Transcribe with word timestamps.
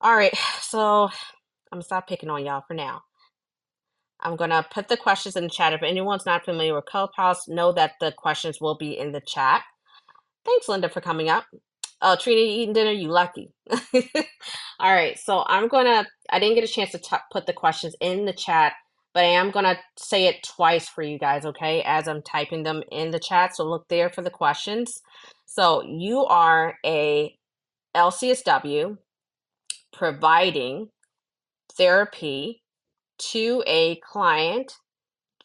All 0.00 0.16
right, 0.16 0.34
so 0.62 1.04
I'm 1.72 1.78
gonna 1.78 1.84
stop 1.84 2.08
picking 2.08 2.30
on 2.30 2.44
y'all 2.44 2.64
for 2.66 2.74
now. 2.74 3.02
I'm 4.20 4.36
gonna 4.36 4.66
put 4.72 4.88
the 4.88 4.98
questions 4.98 5.36
in 5.36 5.44
the 5.44 5.50
chat. 5.50 5.74
If 5.74 5.82
anyone's 5.84 6.26
not 6.26 6.44
familiar 6.44 6.74
with 6.74 6.86
Clubhouse, 6.86 7.48
know 7.48 7.72
that 7.72 7.94
the 8.00 8.12
questions 8.12 8.60
will 8.60 8.76
be 8.76 8.98
in 8.98 9.12
the 9.12 9.22
chat. 9.22 9.62
Thanks, 10.46 10.68
Linda, 10.68 10.88
for 10.88 11.00
coming 11.02 11.28
up. 11.30 11.46
Oh, 12.02 12.16
Trina, 12.16 12.40
you 12.40 12.62
eating 12.62 12.74
dinner? 12.74 12.92
You 12.92 13.08
lucky. 13.08 13.52
All 14.80 14.92
right, 14.94 15.18
so 15.18 15.44
I'm 15.46 15.68
gonna. 15.68 16.06
I 16.30 16.40
didn't 16.40 16.56
get 16.56 16.64
a 16.64 16.72
chance 16.72 16.92
to 16.92 16.98
t- 16.98 17.16
put 17.32 17.46
the 17.46 17.52
questions 17.54 17.96
in 18.00 18.26
the 18.26 18.32
chat, 18.32 18.74
but 19.14 19.24
I 19.24 19.28
am 19.28 19.50
gonna 19.52 19.78
say 19.98 20.26
it 20.26 20.44
twice 20.44 20.88
for 20.88 21.02
you 21.02 21.18
guys, 21.18 21.46
okay? 21.46 21.82
As 21.84 22.08
I'm 22.08 22.22
typing 22.22 22.64
them 22.64 22.82
in 22.92 23.10
the 23.12 23.20
chat, 23.20 23.56
so 23.56 23.64
look 23.64 23.88
there 23.88 24.10
for 24.10 24.22
the 24.22 24.30
questions. 24.30 25.00
So 25.46 25.82
you 25.84 26.24
are 26.26 26.76
a 26.86 27.36
LCSW 27.96 28.98
providing 29.96 30.88
therapy 31.72 32.62
to 33.18 33.62
a 33.66 33.96
client, 33.96 34.74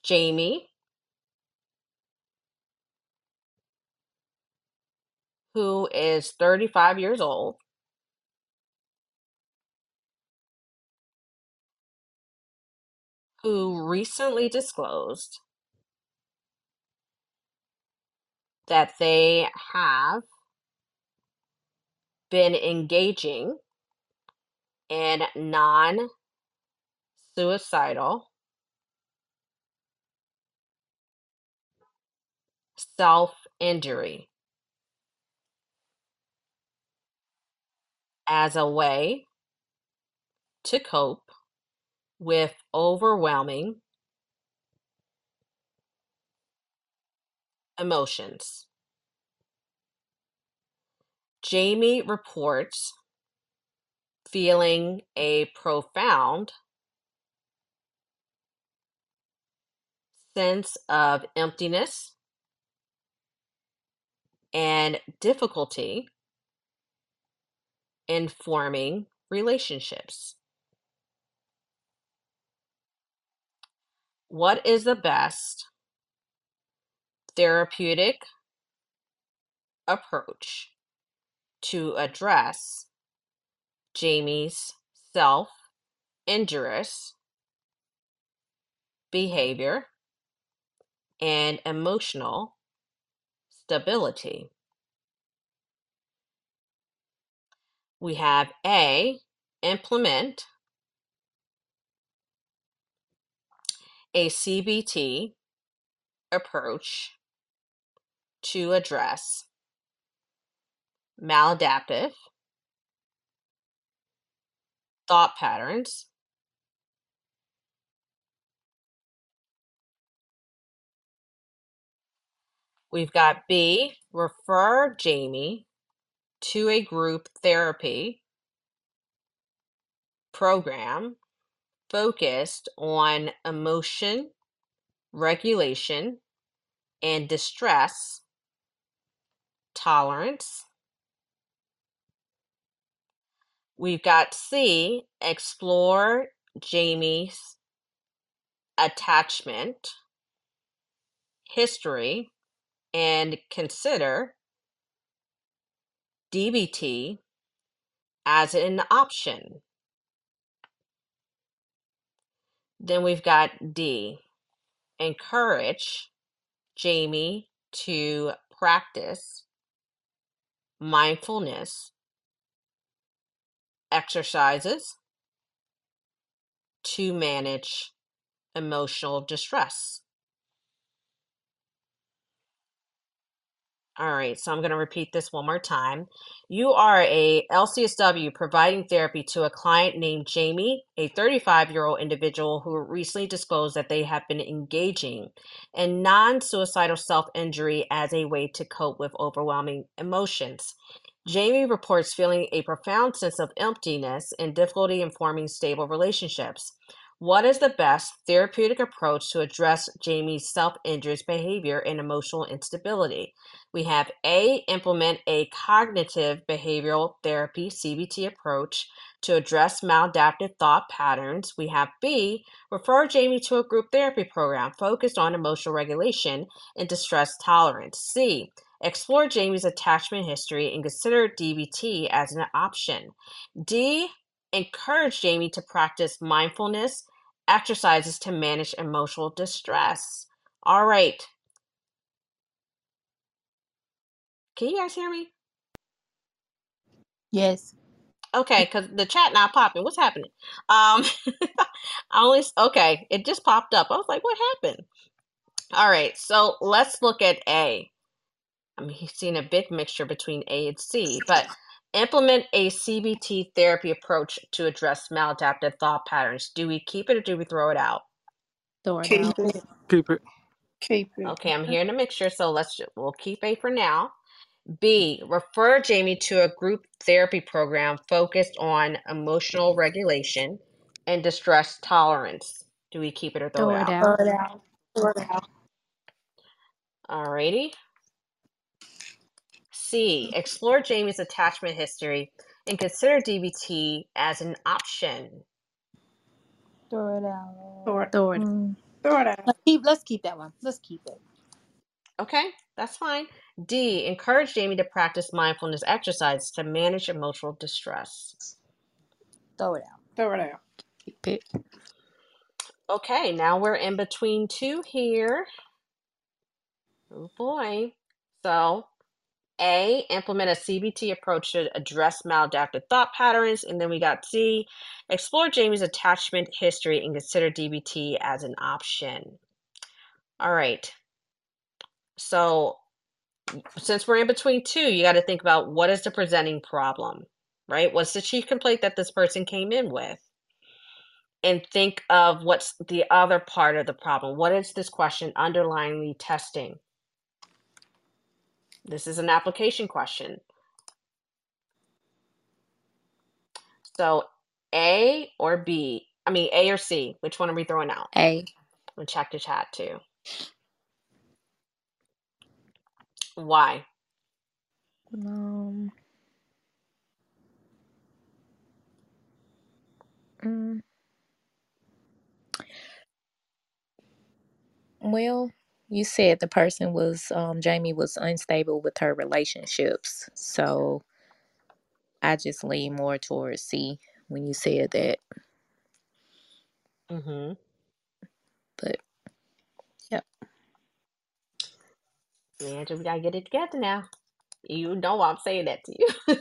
Jamie, 0.03 0.67
who 5.53 5.87
is 5.93 6.33
35 6.37 6.99
years 6.99 7.21
old, 7.21 7.55
who 13.41 13.87
recently 13.87 14.49
disclosed 14.49 15.39
that 18.67 18.93
they 18.99 19.47
have 19.73 20.23
been 22.29 22.53
engaging 22.53 23.57
in 24.91 25.23
non 25.35 26.09
suicidal 27.33 28.27
self 32.97 33.33
injury 33.61 34.27
as 38.27 38.57
a 38.57 38.67
way 38.67 39.25
to 40.65 40.77
cope 40.79 41.31
with 42.19 42.53
overwhelming 42.73 43.75
emotions. 47.79 48.67
Jamie 51.41 52.01
reports 52.01 52.93
feeling 54.31 55.01
a 55.15 55.45
profound 55.55 56.53
sense 60.35 60.77
of 60.87 61.25
emptiness 61.35 62.13
and 64.53 64.99
difficulty 65.19 66.07
in 68.07 68.27
forming 68.27 69.05
relationships. 69.29 70.35
What 74.27 74.65
is 74.65 74.85
the 74.85 74.95
best 74.95 75.67
therapeutic 77.35 78.21
approach 79.87 80.71
to 81.61 81.95
address 81.95 82.87
Jamie's 83.93 84.73
self 85.13 85.49
injurious 86.25 87.13
behavior 89.11 89.87
and 91.19 91.59
emotional 91.65 92.55
stability? 93.49 94.49
We 97.99 98.15
have 98.15 98.51
A, 98.65 99.19
implement 99.61 100.45
a 104.13 104.27
CBT 104.27 105.35
approach 106.31 107.17
to 108.41 108.73
address 108.73 109.45
maladaptive 111.21 112.13
thought 115.11 115.35
patterns 115.37 116.05
We've 122.93 123.11
got 123.11 123.43
B, 123.49 123.93
refer 124.13 124.95
Jamie 124.95 125.65
to 126.41 126.69
a 126.69 126.81
group 126.81 127.27
therapy 127.43 128.21
program 130.33 131.17
focused 131.89 132.69
on 132.77 133.31
emotion 133.45 134.31
regulation 135.13 136.19
and 137.03 137.27
distress 137.27 138.21
tolerance. 139.75 140.65
We've 143.81 144.03
got 144.03 144.35
C, 144.35 145.05
explore 145.19 146.27
Jamie's 146.59 147.57
attachment 148.77 149.95
history 151.49 152.29
and 152.93 153.39
consider 153.49 154.35
DBT 156.31 157.17
as 158.23 158.53
an 158.53 158.83
option. 158.91 159.61
Then 162.79 163.01
we've 163.01 163.23
got 163.23 163.73
D, 163.73 164.19
encourage 164.99 166.11
Jamie 166.75 167.49
to 167.85 168.33
practice 168.59 169.45
mindfulness 170.79 171.93
exercises 173.91 174.95
to 176.83 177.13
manage 177.13 177.93
emotional 178.55 179.21
distress. 179.21 180.01
All 183.97 184.13
right, 184.13 184.39
so 184.39 184.51
I'm 184.51 184.59
going 184.59 184.71
to 184.71 184.77
repeat 184.77 185.13
this 185.13 185.31
one 185.31 185.45
more 185.45 185.59
time. 185.59 186.07
You 186.49 186.71
are 186.71 187.01
a 187.01 187.45
LCSW 187.51 188.33
providing 188.33 188.85
therapy 188.85 189.21
to 189.33 189.43
a 189.43 189.51
client 189.51 189.97
named 189.99 190.25
Jamie, 190.27 190.83
a 190.97 191.09
35 191.09 191.69
year 191.71 191.85
old 191.85 191.99
individual 191.99 192.61
who 192.61 192.75
recently 192.79 193.27
disclosed 193.27 193.75
that 193.75 193.89
they 193.89 194.03
have 194.03 194.23
been 194.27 194.41
engaging 194.41 195.29
in 195.75 196.01
non 196.01 196.41
suicidal 196.41 196.97
self 196.97 197.27
injury 197.35 197.85
as 197.91 198.11
a 198.13 198.25
way 198.25 198.47
to 198.55 198.65
cope 198.65 198.99
with 198.99 199.11
overwhelming 199.19 199.85
emotions. 199.99 200.73
Jamie 201.27 201.65
reports 201.65 202.15
feeling 202.15 202.47
a 202.51 202.63
profound 202.63 203.15
sense 203.15 203.39
of 203.39 203.51
emptiness 203.55 204.33
and 204.39 204.55
difficulty 204.55 205.03
in 205.03 205.11
forming 205.11 205.47
stable 205.47 205.87
relationships. 205.87 206.73
What 207.19 207.45
is 207.45 207.59
the 207.59 207.69
best 207.69 208.11
therapeutic 208.25 208.79
approach 208.79 209.29
to 209.29 209.41
address 209.41 209.87
Jamie's 210.01 210.49
self 210.49 210.77
injurious 210.83 211.21
behavior 211.21 211.77
and 211.77 211.99
emotional 211.99 212.45
instability? 212.45 213.35
We 213.71 213.83
have 213.83 214.09
A, 214.25 214.63
implement 214.67 215.19
a 215.27 215.45
cognitive 215.49 216.41
behavioral 216.49 217.13
therapy 217.21 217.69
CBT 217.69 218.25
approach 218.25 218.89
to 219.21 219.35
address 219.35 219.81
maladaptive 219.81 220.57
thought 220.57 220.89
patterns. 220.89 221.53
We 221.55 221.67
have 221.67 221.89
B, 222.01 222.43
refer 222.71 223.05
Jamie 223.05 223.39
to 223.41 223.59
a 223.59 223.63
group 223.63 223.91
therapy 223.91 224.23
program 224.23 224.71
focused 224.79 225.19
on 225.19 225.35
emotional 225.35 225.75
regulation 225.75 226.47
and 226.75 226.89
distress 226.89 227.37
tolerance. 227.37 227.99
C, 227.99 228.51
explore 228.81 229.27
Jamie's 229.27 229.65
attachment 229.65 230.27
history 230.27 230.73
and 230.73 230.83
consider 230.83 231.29
DBT 231.29 232.09
as 232.11 232.33
an 232.33 232.45
option. 232.53 233.11
D, 233.63 234.09
encourage 234.53 235.21
Jamie 235.21 235.49
to 235.51 235.61
practice 235.63 236.21
mindfulness 236.21 237.05
exercises 237.47 238.19
to 238.19 238.31
manage 238.31 238.75
emotional 238.77 239.29
distress. 239.31 240.27
All 240.63 240.85
right. 240.85 241.21
Can 244.55 244.69
you 244.69 244.77
guys 244.77 244.95
hear 244.95 245.09
me? 245.09 245.29
Yes. 247.31 247.75
Okay, 248.33 248.65
because 248.65 248.89
the 248.95 249.05
chat 249.05 249.33
not 249.33 249.53
popping. 249.53 249.83
What's 249.83 249.97
happening? 249.97 250.31
Um, 250.69 251.03
I 252.11 252.23
only 252.23 252.43
okay. 252.57 253.07
It 253.11 253.25
just 253.25 253.43
popped 253.43 253.73
up. 253.73 253.87
I 253.91 253.95
was 253.97 254.05
like, 254.09 254.23
what 254.23 254.37
happened? 254.63 254.85
All 255.73 255.89
right, 255.89 256.17
so 256.17 256.57
let's 256.61 257.01
look 257.03 257.21
at 257.21 257.39
A. 257.49 257.90
I'm 258.81 258.91
seeing 259.13 259.37
a 259.37 259.43
big 259.43 259.71
mixture 259.71 260.05
between 260.05 260.43
A 260.49 260.69
and 260.69 260.79
C, 260.79 261.21
but 261.27 261.47
implement 261.93 262.45
a 262.53 262.69
CBT 262.69 263.53
therapy 263.55 263.91
approach 263.91 264.39
to 264.53 264.67
address 264.67 265.09
maladaptive 265.11 265.79
thought 265.79 266.05
patterns. 266.07 266.51
Do 266.55 266.67
we 266.67 266.81
keep 266.81 267.09
it 267.09 267.17
or 267.17 267.21
do 267.21 267.37
we 267.37 267.45
throw 267.45 267.71
it 267.71 267.77
out? 267.77 268.01
Throw 268.85 268.99
it 269.01 269.09
Keep 269.09 269.21
out. 269.23 269.35
it. 269.39 269.63
Keep 269.89 270.09
it. 270.11 270.21
Keep 270.81 271.11
it. 271.17 271.31
Okay, 271.31 271.53
I'm 271.53 271.65
hearing 271.65 271.89
a 271.89 271.93
mixture, 271.93 272.29
so 272.29 272.51
let's 272.51 272.79
we'll 272.97 273.13
keep 273.13 273.43
A 273.43 273.55
for 273.55 273.69
now. 273.71 274.11
B, 274.81 275.21
refer 275.27 275.81
Jamie 275.81 276.17
to 276.17 276.43
a 276.43 276.49
group 276.49 276.85
therapy 277.01 277.41
program 277.41 277.97
focused 278.09 278.57
on 278.59 278.97
emotional 279.09 279.75
regulation 279.75 280.59
and 281.07 281.23
distress 281.23 281.79
tolerance. 281.81 282.65
Do 282.91 282.99
we 282.99 283.11
keep 283.11 283.35
it 283.35 283.43
or 283.43 283.49
throw 283.49 283.69
Throw 283.69 283.71
it 283.71 283.75
it 283.75 283.89
out? 283.89 283.99
Throw 284.03 284.13
out. 284.13 284.19
it 284.19 284.27
out. 284.29 284.61
Throw 284.97 285.11
it 285.11 285.17
out. 285.31 285.45
Alrighty. 287.09 287.71
C, 289.91 290.31
explore 290.33 290.79
Jamie's 290.79 291.19
attachment 291.19 291.75
history 291.75 292.31
and 292.65 292.79
consider 292.79 293.17
DBT 293.19 294.05
as 294.15 294.39
an 294.39 294.55
option. 294.65 295.43
Throw 296.89 297.17
it 297.17 297.25
out. 297.25 297.83
Throw 297.83 297.99
it. 297.99 298.11
Throw 298.13 298.31
it. 298.31 298.41
Mm, 298.41 298.75
throw 299.03 299.19
it 299.19 299.27
out. 299.27 299.39
Let's 299.45 299.59
keep. 299.65 299.81
Let's 299.83 300.03
keep 300.03 300.23
that 300.23 300.37
one. 300.37 300.53
Let's 300.63 300.79
keep 300.79 301.01
it. 301.07 301.19
Okay, 302.21 302.51
that's 302.77 302.95
fine. 302.95 303.25
D, 303.65 304.05
encourage 304.05 304.53
Jamie 304.53 304.77
to 304.77 304.85
practice 304.85 305.33
mindfulness 305.33 305.83
exercise 305.85 306.51
to 306.51 306.63
manage 306.63 307.09
emotional 307.09 307.57
distress. 307.59 308.55
Throw 309.57 309.73
it 309.75 309.83
out. 309.83 309.99
Throw 310.15 310.33
it 310.35 310.39
out. 310.39 310.61
Keep 311.03 311.27
it. 311.27 311.43
Okay, 312.89 313.33
now 313.33 313.59
we're 313.59 313.75
in 313.75 313.97
between 313.97 314.47
two 314.47 314.83
here. 314.87 315.45
Oh 317.13 317.29
boy. 317.37 317.91
So, 318.43 318.85
A, 319.61 320.05
implement 320.09 320.49
a 320.49 320.53
CBT 320.53 321.11
approach 321.11 321.51
to 321.53 321.75
address 321.77 322.23
maladaptive 322.23 322.81
thought 322.89 323.13
patterns. 323.13 323.63
And 323.63 323.79
then 323.79 323.89
we 323.89 323.99
got 323.99 324.25
C, 324.25 324.67
explore 325.09 325.49
Jamie's 325.49 325.81
attachment 325.81 326.49
history 326.57 327.03
and 327.05 327.13
consider 327.13 327.51
DBT 327.51 328.17
as 328.19 328.43
an 328.43 328.55
option. 328.57 329.37
All 330.39 330.53
right. 330.53 330.91
So, 332.17 332.77
since 333.77 334.07
we're 334.07 334.17
in 334.17 334.27
between 334.27 334.63
two, 334.63 334.79
you 334.93 335.03
got 335.03 335.13
to 335.13 335.21
think 335.21 335.41
about 335.41 335.71
what 335.71 335.89
is 335.89 336.03
the 336.03 336.11
presenting 336.11 336.61
problem, 336.61 337.25
right? 337.67 337.93
What's 337.93 338.13
the 338.13 338.21
chief 338.21 338.47
complaint 338.47 338.81
that 338.81 338.95
this 338.95 339.11
person 339.11 339.45
came 339.45 339.71
in 339.71 339.89
with? 339.89 340.19
And 341.43 341.65
think 341.71 342.03
of 342.09 342.43
what's 342.43 342.75
the 342.87 343.03
other 343.09 343.39
part 343.39 343.75
of 343.75 343.87
the 343.87 343.93
problem. 343.93 344.37
What 344.37 344.53
is 344.53 344.73
this 344.73 344.89
question 344.89 345.33
underlyingly 345.35 346.15
testing? 346.19 346.77
This 348.91 349.07
is 349.07 349.19
an 349.19 349.29
application 349.31 349.89
question. 349.89 350.41
So, 353.97 354.25
A 354.75 355.29
or 355.39 355.57
B? 355.57 356.07
I 356.27 356.31
mean, 356.31 356.49
A 356.53 356.71
or 356.71 356.77
C? 356.77 357.17
Which 357.21 357.39
one 357.39 357.49
are 357.49 357.55
we 357.55 357.65
throwing 357.65 357.91
out? 357.91 358.09
A. 358.17 358.45
We'll 358.97 359.05
check 359.07 359.31
the 359.31 359.39
chat 359.39 359.67
too. 359.73 359.99
Why? 363.35 363.85
Um. 365.13 365.91
mm. 370.43 370.81
Well, 375.01 375.51
you 375.91 376.05
said 376.05 376.41
the 376.41 376.49
person 376.49 376.93
was 376.93 377.31
um 377.35 377.61
Jamie 377.61 377.93
was 377.93 378.17
unstable 378.17 378.81
with 378.81 378.99
her 378.99 379.15
relationships, 379.15 380.29
so 380.35 381.03
I 382.21 382.37
just 382.37 382.63
lean 382.63 382.95
more 382.95 383.17
towards 383.19 383.63
C 383.63 383.99
when 384.29 384.45
you 384.47 384.53
said 384.55 384.91
that. 384.93 385.19
Mm-hmm. 387.11 387.53
But 388.81 388.97
yep, 390.11 390.25
Angela, 392.65 392.97
we 392.99 393.03
gotta 393.05 393.21
get 393.21 393.35
it 393.35 393.45
together 393.45 393.79
now. 393.79 394.05
You 394.63 394.95
know 394.95 395.21
I'm 395.21 395.37
saying 395.37 395.65
that 395.65 395.83
to 395.85 395.95
you. 395.99 396.37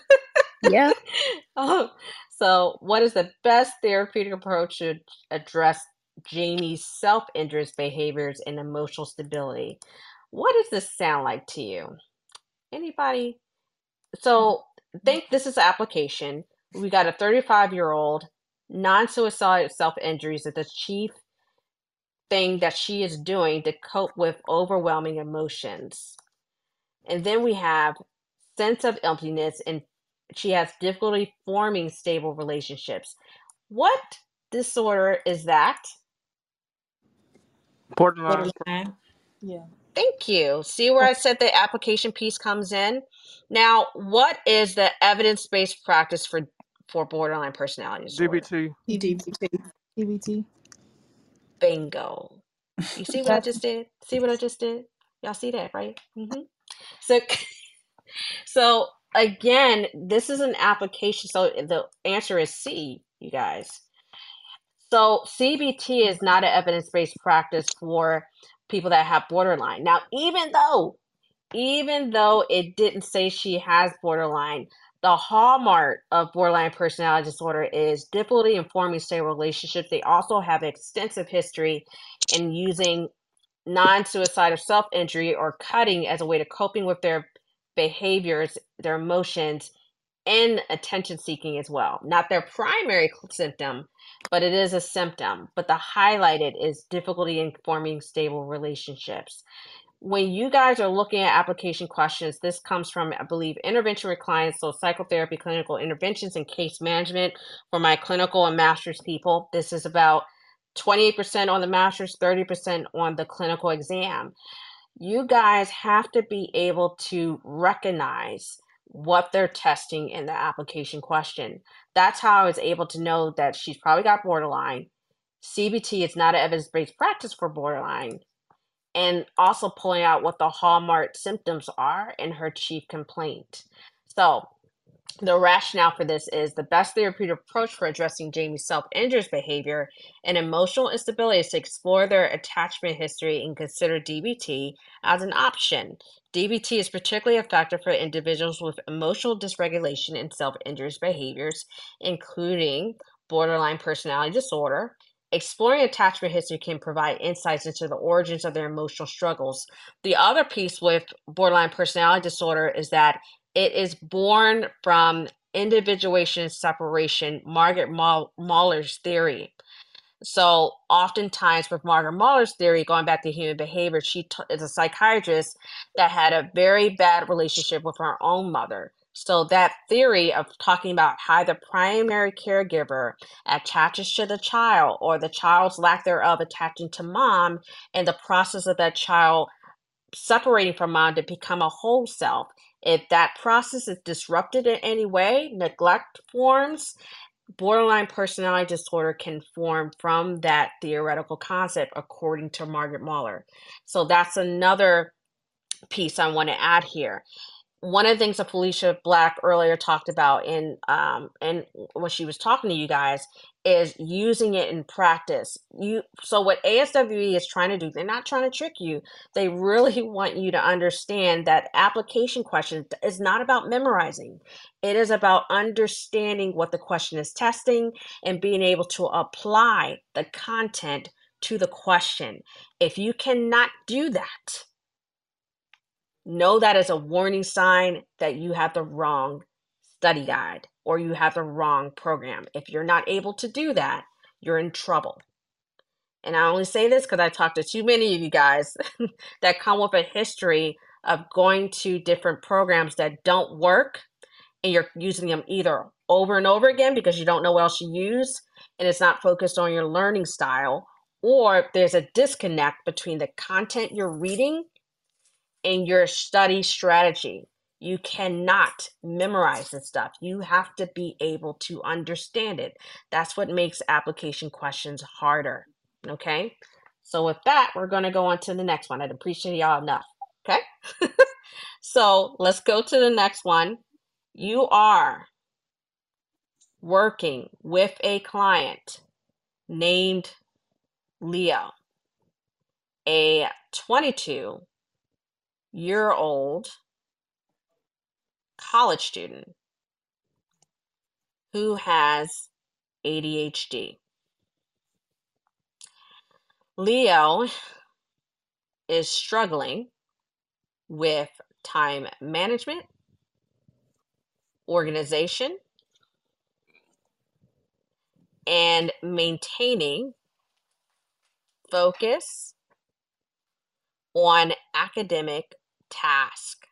yeah, 0.62 0.92
Oh, 1.56 1.90
so 2.38 2.78
what 2.80 3.02
is 3.02 3.14
the 3.14 3.30
best 3.44 3.74
therapeutic 3.82 4.32
approach 4.32 4.78
to 4.78 4.96
address 5.30 5.80
Jamie's 6.26 6.84
self-injurious 6.84 7.72
behaviors 7.72 8.40
and 8.46 8.58
emotional 8.58 9.06
stability? 9.06 9.78
What 10.30 10.54
does 10.54 10.70
this 10.70 10.96
sound 10.96 11.24
like 11.24 11.46
to 11.48 11.62
you? 11.62 11.96
Anybody? 12.72 13.38
So 14.18 14.64
think 15.04 15.24
this 15.30 15.46
is 15.46 15.58
application. 15.58 16.44
We 16.74 16.90
got 16.90 17.06
a 17.06 17.12
35 17.12 17.72
year 17.72 17.90
old 17.90 18.24
non-suicidal 18.68 19.68
self-injuries 19.70 20.46
is 20.46 20.54
the 20.54 20.64
chief 20.64 21.10
thing 22.28 22.60
that 22.60 22.76
she 22.76 23.02
is 23.02 23.18
doing 23.18 23.62
to 23.64 23.72
cope 23.72 24.16
with 24.16 24.40
overwhelming 24.48 25.16
emotions. 25.16 26.16
And 27.08 27.24
then 27.24 27.42
we 27.42 27.54
have 27.54 27.96
sense 28.56 28.84
of 28.84 28.98
emptiness 29.02 29.60
and 29.66 29.82
she 30.36 30.50
has 30.50 30.70
difficulty 30.80 31.34
forming 31.44 31.88
stable 31.88 32.34
relationships. 32.34 33.16
What 33.68 34.00
disorder 34.52 35.18
is 35.26 35.44
that? 35.44 35.82
Borderline. 38.00 38.50
Borderline. 38.66 38.94
Yeah. 39.42 39.64
Thank 39.94 40.28
you. 40.28 40.62
See 40.64 40.90
where 40.90 41.06
I 41.06 41.14
said 41.14 41.38
the 41.40 41.54
application 41.56 42.12
piece 42.12 42.38
comes 42.38 42.72
in? 42.72 43.02
Now, 43.50 43.88
what 43.94 44.38
is 44.46 44.74
the 44.76 44.90
evidence-based 45.02 45.84
practice 45.84 46.26
for 46.26 46.42
for 46.88 47.06
borderline 47.06 47.52
personality 47.52 48.06
disorder? 48.06 48.48
DBT. 48.48 48.74
DBT. 48.90 49.34
DBT. 49.98 50.46
Bingo. 51.60 52.42
You 52.96 53.04
see 53.04 53.22
what 53.22 53.32
I 53.32 53.40
just 53.40 53.62
did? 53.62 53.86
See 54.06 54.20
what 54.20 54.30
I 54.30 54.36
just 54.36 54.60
did? 54.60 54.84
Y'all 55.22 55.34
see 55.34 55.50
that, 55.52 55.72
right? 55.74 55.98
hmm 56.16 56.40
So, 57.00 57.20
so 58.46 58.88
again, 59.14 59.86
this 59.94 60.30
is 60.30 60.40
an 60.40 60.56
application. 60.58 61.30
So 61.30 61.50
the 61.56 61.86
answer 62.04 62.38
is 62.38 62.54
C, 62.54 63.02
you 63.20 63.30
guys. 63.30 63.82
So 64.92 65.22
CBT 65.26 66.08
is 66.08 66.20
not 66.22 66.44
an 66.44 66.50
evidence-based 66.52 67.16
practice 67.20 67.66
for 67.78 68.26
people 68.68 68.90
that 68.90 69.06
have 69.06 69.24
borderline. 69.28 69.84
Now, 69.84 70.00
even 70.12 70.50
though, 70.52 70.96
even 71.54 72.10
though 72.10 72.44
it 72.50 72.76
didn't 72.76 73.04
say 73.04 73.28
she 73.28 73.58
has 73.58 73.92
borderline, 74.02 74.66
the 75.02 75.16
hallmark 75.16 76.00
of 76.10 76.32
borderline 76.32 76.72
personality 76.72 77.24
disorder 77.24 77.64
is 77.64 78.04
difficulty 78.04 78.56
in 78.56 78.64
forming 78.64 79.00
stable 79.00 79.28
relationships. 79.28 79.88
They 79.90 80.02
also 80.02 80.40
have 80.40 80.62
extensive 80.62 81.28
history 81.28 81.86
in 82.34 82.52
using 82.52 83.08
non-suicidal 83.66 84.58
self-injury 84.58 85.34
or 85.34 85.56
cutting 85.60 86.06
as 86.06 86.20
a 86.20 86.26
way 86.26 86.38
to 86.38 86.44
coping 86.44 86.84
with 86.84 87.00
their 87.00 87.28
behaviors, 87.76 88.58
their 88.78 88.96
emotions, 88.96 89.70
and 90.30 90.62
attention 90.70 91.18
seeking 91.18 91.58
as 91.58 91.68
well. 91.68 92.00
Not 92.04 92.28
their 92.28 92.42
primary 92.42 93.10
symptom, 93.30 93.88
but 94.30 94.44
it 94.44 94.52
is 94.52 94.72
a 94.72 94.80
symptom. 94.80 95.48
But 95.56 95.66
the 95.66 95.74
highlighted 95.74 96.52
is 96.62 96.86
difficulty 96.88 97.40
in 97.40 97.52
forming 97.64 98.00
stable 98.00 98.46
relationships. 98.46 99.42
When 99.98 100.30
you 100.30 100.48
guys 100.48 100.78
are 100.78 100.88
looking 100.88 101.20
at 101.20 101.36
application 101.36 101.88
questions, 101.88 102.38
this 102.38 102.60
comes 102.60 102.90
from, 102.90 103.12
I 103.18 103.24
believe, 103.24 103.56
intervention 103.64 104.08
with 104.08 104.20
clients, 104.20 104.60
so 104.60 104.70
psychotherapy, 104.70 105.36
clinical 105.36 105.76
interventions, 105.76 106.36
and 106.36 106.46
case 106.46 106.80
management 106.80 107.34
for 107.70 107.80
my 107.80 107.96
clinical 107.96 108.46
and 108.46 108.56
master's 108.56 109.00
people. 109.00 109.50
This 109.52 109.72
is 109.72 109.84
about 109.84 110.22
28% 110.78 111.48
on 111.48 111.60
the 111.60 111.66
master's, 111.66 112.16
30% 112.16 112.84
on 112.94 113.16
the 113.16 113.24
clinical 113.24 113.70
exam. 113.70 114.32
You 114.96 115.26
guys 115.26 115.68
have 115.70 116.10
to 116.12 116.22
be 116.22 116.50
able 116.54 116.90
to 117.08 117.40
recognize 117.42 118.60
what 118.92 119.30
they're 119.32 119.48
testing 119.48 120.10
in 120.10 120.26
the 120.26 120.32
application 120.32 121.00
question. 121.00 121.60
That's 121.94 122.20
how 122.20 122.42
I 122.42 122.44
was 122.44 122.58
able 122.58 122.86
to 122.88 123.00
know 123.00 123.32
that 123.36 123.56
she's 123.56 123.76
probably 123.76 124.02
got 124.02 124.24
borderline. 124.24 124.86
CBT 125.42 126.04
is 126.04 126.16
not 126.16 126.34
an 126.34 126.40
evidence 126.40 126.68
based 126.68 126.96
practice 126.98 127.32
for 127.32 127.48
borderline. 127.48 128.20
And 128.94 129.24
also 129.38 129.68
pulling 129.70 130.02
out 130.02 130.22
what 130.24 130.38
the 130.38 130.48
hallmark 130.48 131.16
symptoms 131.16 131.68
are 131.78 132.12
in 132.18 132.32
her 132.32 132.50
chief 132.50 132.88
complaint. 132.88 133.64
So, 134.16 134.48
the 135.20 135.38
rationale 135.38 135.92
for 135.94 136.04
this 136.04 136.28
is 136.28 136.54
the 136.54 136.62
best 136.62 136.94
therapeutic 136.94 137.38
approach 137.38 137.74
for 137.74 137.86
addressing 137.86 138.32
Jamie's 138.32 138.66
self 138.66 138.84
injurious 138.92 139.28
behavior 139.28 139.88
and 140.24 140.36
emotional 140.36 140.90
instability 140.90 141.40
is 141.40 141.48
to 141.48 141.56
explore 141.56 142.06
their 142.06 142.26
attachment 142.26 142.96
history 142.96 143.42
and 143.44 143.56
consider 143.56 144.00
DBT 144.00 144.74
as 145.02 145.22
an 145.22 145.32
option. 145.32 145.96
DBT 146.32 146.78
is 146.78 146.88
particularly 146.88 147.38
effective 147.38 147.82
for 147.82 147.92
individuals 147.92 148.60
with 148.60 148.78
emotional 148.86 149.38
dysregulation 149.38 150.18
and 150.18 150.32
self 150.32 150.54
injurious 150.66 150.98
behaviors, 150.98 151.66
including 152.00 152.94
borderline 153.28 153.78
personality 153.78 154.32
disorder. 154.32 154.96
Exploring 155.32 155.82
attachment 155.82 156.34
history 156.34 156.58
can 156.58 156.80
provide 156.80 157.20
insights 157.20 157.64
into 157.64 157.86
the 157.86 157.94
origins 157.94 158.44
of 158.44 158.52
their 158.52 158.68
emotional 158.68 159.06
struggles. 159.06 159.64
The 160.02 160.16
other 160.16 160.42
piece 160.44 160.82
with 160.82 161.04
borderline 161.28 161.70
personality 161.70 162.22
disorder 162.22 162.68
is 162.68 162.90
that 162.90 163.20
it 163.54 163.72
is 163.72 163.94
born 163.96 164.66
from 164.82 165.28
individuation 165.54 166.50
separation, 166.50 167.42
Margaret 167.46 167.90
Mahler's 168.38 168.98
theory. 169.04 169.52
So, 170.22 170.72
oftentimes 170.90 171.70
with 171.70 171.84
Margaret 171.84 172.12
Mahler's 172.12 172.54
theory, 172.56 172.84
going 172.84 173.06
back 173.06 173.22
to 173.22 173.32
human 173.32 173.56
behavior, 173.56 174.02
she 174.02 174.24
t- 174.24 174.44
is 174.50 174.62
a 174.62 174.68
psychiatrist 174.68 175.56
that 175.96 176.10
had 176.12 176.34
a 176.34 176.50
very 176.54 176.90
bad 176.90 177.30
relationship 177.30 177.84
with 177.84 177.96
her 178.00 178.22
own 178.22 178.52
mother. 178.52 178.92
So, 179.14 179.44
that 179.44 179.72
theory 179.88 180.34
of 180.34 180.46
talking 180.58 180.92
about 180.92 181.16
how 181.26 181.44
the 181.44 181.56
primary 181.70 182.32
caregiver 182.32 183.14
attaches 183.46 184.14
to 184.16 184.26
the 184.26 184.38
child 184.38 184.98
or 185.00 185.18
the 185.18 185.30
child's 185.30 185.78
lack 185.78 186.04
thereof 186.04 186.40
attaching 186.40 186.90
to 186.90 187.02
mom 187.02 187.60
and 187.94 188.06
the 188.06 188.18
process 188.26 188.66
of 188.66 188.76
that 188.78 188.96
child 188.96 189.48
separating 190.14 190.74
from 190.74 190.92
mom 190.92 191.14
to 191.16 191.22
become 191.22 191.62
a 191.62 191.68
whole 191.68 192.06
self. 192.06 192.48
If 192.82 193.02
that 193.10 193.36
process 193.40 193.88
is 193.88 193.98
disrupted 194.04 194.66
in 194.66 194.76
any 194.76 195.06
way, 195.06 195.50
neglect 195.52 196.20
forms, 196.30 196.94
borderline 197.56 198.06
personality 198.06 198.66
disorder 198.66 199.12
can 199.12 199.42
form 199.54 199.90
from 199.98 200.40
that 200.40 200.70
theoretical 200.80 201.36
concept, 201.36 201.92
according 201.96 202.50
to 202.50 202.66
Margaret 202.66 203.02
Mahler. 203.02 203.44
So 203.84 204.04
that's 204.04 204.36
another 204.36 205.12
piece 205.88 206.18
I 206.18 206.28
want 206.28 206.48
to 206.48 206.60
add 206.60 206.84
here 206.84 207.24
one 207.80 208.04
of 208.04 208.12
the 208.12 208.18
things 208.18 208.36
that 208.36 208.50
Felicia 208.50 208.98
Black 209.04 209.38
earlier 209.42 209.76
talked 209.76 210.08
about 210.08 210.46
in 210.46 210.76
um 210.88 211.30
and 211.40 211.64
when 211.94 212.10
she 212.10 212.24
was 212.24 212.36
talking 212.36 212.70
to 212.70 212.76
you 212.76 212.86
guys 212.86 213.26
is 213.64 213.94
using 213.98 214.54
it 214.54 214.70
in 214.70 214.84
practice. 214.84 215.58
You 215.78 216.02
so 216.22 216.40
what 216.40 216.62
ASWB 216.62 217.36
is 217.36 217.46
trying 217.46 217.70
to 217.70 217.78
do, 217.78 217.90
they're 217.90 218.04
not 218.04 218.26
trying 218.26 218.50
to 218.50 218.56
trick 218.56 218.74
you. 218.80 219.02
They 219.34 219.48
really 219.48 220.02
want 220.10 220.36
you 220.36 220.50
to 220.50 220.64
understand 220.64 221.46
that 221.46 221.68
application 221.74 222.44
question 222.44 222.86
is 223.02 223.20
not 223.20 223.40
about 223.42 223.68
memorizing. 223.68 224.40
It 224.82 224.96
is 224.96 225.10
about 225.10 225.44
understanding 225.50 226.54
what 226.54 226.72
the 226.72 226.78
question 226.78 227.18
is 227.18 227.32
testing 227.32 227.92
and 228.24 228.40
being 228.40 228.62
able 228.62 228.84
to 228.86 229.06
apply 229.06 229.98
the 230.14 230.24
content 230.24 231.10
to 231.42 231.58
the 231.58 231.68
question. 231.68 232.42
If 232.78 232.98
you 232.98 233.14
cannot 233.14 233.70
do 233.86 234.10
that, 234.10 234.64
know 236.24 236.58
that 236.58 236.76
as 236.76 236.90
a 236.90 236.96
warning 236.96 237.42
sign 237.42 238.02
that 238.18 238.36
you 238.36 238.52
have 238.52 238.74
the 238.74 238.82
wrong 238.82 239.42
study 239.96 240.24
guide 240.24 240.68
or 240.84 240.98
you 240.98 241.12
have 241.12 241.34
the 241.34 241.42
wrong 241.42 241.90
program. 241.96 242.44
If 242.54 242.68
you're 242.68 242.84
not 242.84 243.08
able 243.08 243.34
to 243.34 243.48
do 243.48 243.74
that, 243.74 244.04
you're 244.40 244.58
in 244.58 244.70
trouble. 244.70 245.20
And 246.24 246.36
I 246.36 246.48
only 246.48 246.64
say 246.64 246.88
this 246.88 247.04
because 247.04 247.20
I 247.20 247.28
talked 247.28 247.56
to 247.56 247.62
too 247.62 247.84
many 247.84 248.14
of 248.14 248.20
you 248.20 248.30
guys 248.30 248.76
that 249.42 249.60
come 249.60 249.80
with 249.80 249.94
a 249.94 250.02
history 250.02 250.76
of 251.04 251.24
going 251.34 251.70
to 251.70 251.98
different 251.98 252.42
programs 252.42 252.96
that 252.96 253.22
don't 253.24 253.58
work 253.58 254.00
and 254.62 254.72
you're 254.72 254.88
using 254.96 255.28
them 255.28 255.42
either 255.48 255.86
over 256.08 256.36
and 256.36 256.46
over 256.46 256.68
again 256.68 256.94
because 256.94 257.18
you 257.18 257.24
don't 257.24 257.42
know 257.42 257.52
what 257.52 257.62
else 257.62 257.78
to 257.78 257.86
use 257.86 258.42
and 258.78 258.88
it's 258.88 259.00
not 259.00 259.22
focused 259.22 259.58
on 259.58 259.72
your 259.72 259.86
learning 259.86 260.26
style, 260.26 260.86
or 261.22 261.66
there's 261.74 261.94
a 261.94 262.08
disconnect 262.14 262.84
between 262.84 263.18
the 263.18 263.28
content 263.36 263.92
you're 263.92 264.10
reading 264.18 264.64
in 265.62 265.86
your 265.86 266.06
study 266.06 266.62
strategy. 266.62 267.46
You 267.80 267.98
cannot 267.98 268.90
memorize 269.02 269.70
this 269.70 269.88
stuff. 269.88 270.12
You 270.20 270.40
have 270.40 270.74
to 270.76 270.90
be 270.94 271.16
able 271.20 271.54
to 271.60 271.82
understand 271.82 272.60
it. 272.60 272.76
That's 273.10 273.36
what 273.36 273.48
makes 273.48 273.80
application 273.88 274.50
questions 274.50 275.02
harder. 275.02 275.66
Okay. 276.06 276.56
So, 277.02 277.24
with 277.24 277.38
that, 277.46 277.72
we're 277.74 277.86
going 277.86 278.02
to 278.02 278.10
go 278.10 278.26
on 278.26 278.38
to 278.40 278.54
the 278.54 278.64
next 278.64 278.90
one. 278.90 279.00
I'd 279.00 279.10
appreciate 279.10 279.56
y'all 279.56 279.82
enough. 279.82 280.04
Okay. 280.46 280.60
so, 281.80 282.36
let's 282.38 282.60
go 282.60 282.82
to 282.82 283.00
the 283.00 283.10
next 283.10 283.44
one. 283.44 283.78
You 284.34 284.68
are 284.68 285.26
working 286.82 287.48
with 287.62 287.94
a 288.02 288.20
client 288.20 289.00
named 289.68 290.30
Leo, 291.20 291.70
a 293.08 293.48
22 293.72 294.60
year 295.72 296.10
old 296.10 296.68
college 298.58 299.00
student 299.06 299.54
who 301.52 301.74
has 301.76 302.48
ADHD. 303.04 303.98
Leo 306.76 307.46
is 308.88 309.08
struggling 309.08 309.88
with 310.88 311.28
time 311.62 312.06
management, 312.20 312.84
organization, 314.68 315.56
and 318.46 318.90
maintaining 319.02 320.12
focus 321.70 322.54
on 324.14 324.52
academic 324.74 325.54
task. 325.90 326.66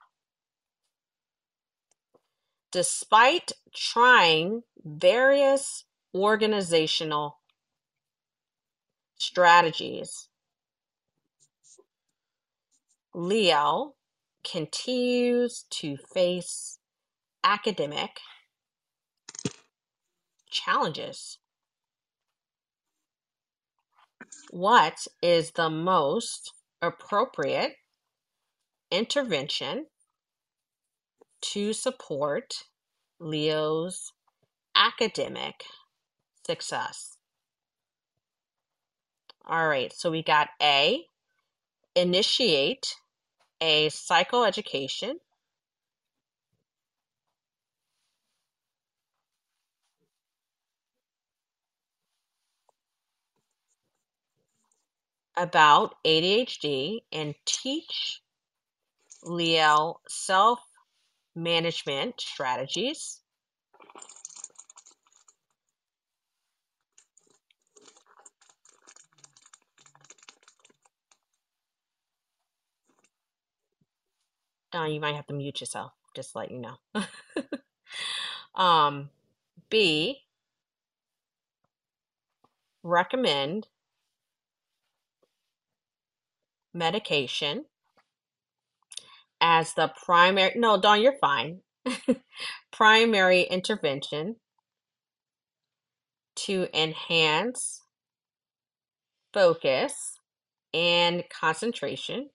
Despite 2.70 3.52
trying 3.75 4.62
various 4.84 5.84
organizational 6.14 7.38
strategies, 9.16 10.28
Leo 13.14 13.94
continues 14.44 15.64
to 15.70 15.96
face 15.96 16.78
academic 17.42 18.20
challenges. 20.50 21.38
What 24.50 25.06
is 25.22 25.52
the 25.52 25.70
most 25.70 26.52
appropriate 26.80 27.72
intervention 28.90 29.87
to 31.40 31.73
support 31.73 32.64
Leo's 33.21 34.12
academic 34.75 35.64
success. 36.47 37.16
All 39.47 39.66
right, 39.66 39.92
so 39.92 40.11
we 40.11 40.23
got 40.23 40.49
A, 40.62 41.04
initiate 41.95 42.97
a 43.61 43.88
psychoeducation. 43.88 45.14
About 55.37 55.95
ADHD 56.04 57.04
and 57.12 57.35
teach 57.47 58.21
Leo 59.22 60.00
self 60.08 60.60
management 61.34 62.20
strategies. 62.20 63.20
Don, 74.70 74.92
you 74.92 75.00
might 75.00 75.14
have 75.14 75.26
to 75.28 75.34
mute 75.34 75.60
yourself, 75.60 75.92
just 76.14 76.37
let 76.37 76.50
you 76.50 76.58
know. 76.58 77.04
um, 78.54 79.08
B, 79.70 80.25
recommend 82.82 83.68
medication 86.75 87.64
as 89.40 89.75
the 89.75 89.92
primary 90.04 90.52
no 90.57 90.80
Dawn, 90.80 91.02
you're 91.02 91.18
fine. 91.21 91.61
primary 92.73 93.42
intervention 93.42 94.37
to 96.37 96.68
enhance 96.73 97.83
focus 99.33 100.18
and 100.73 101.25
concentration. 101.30 102.30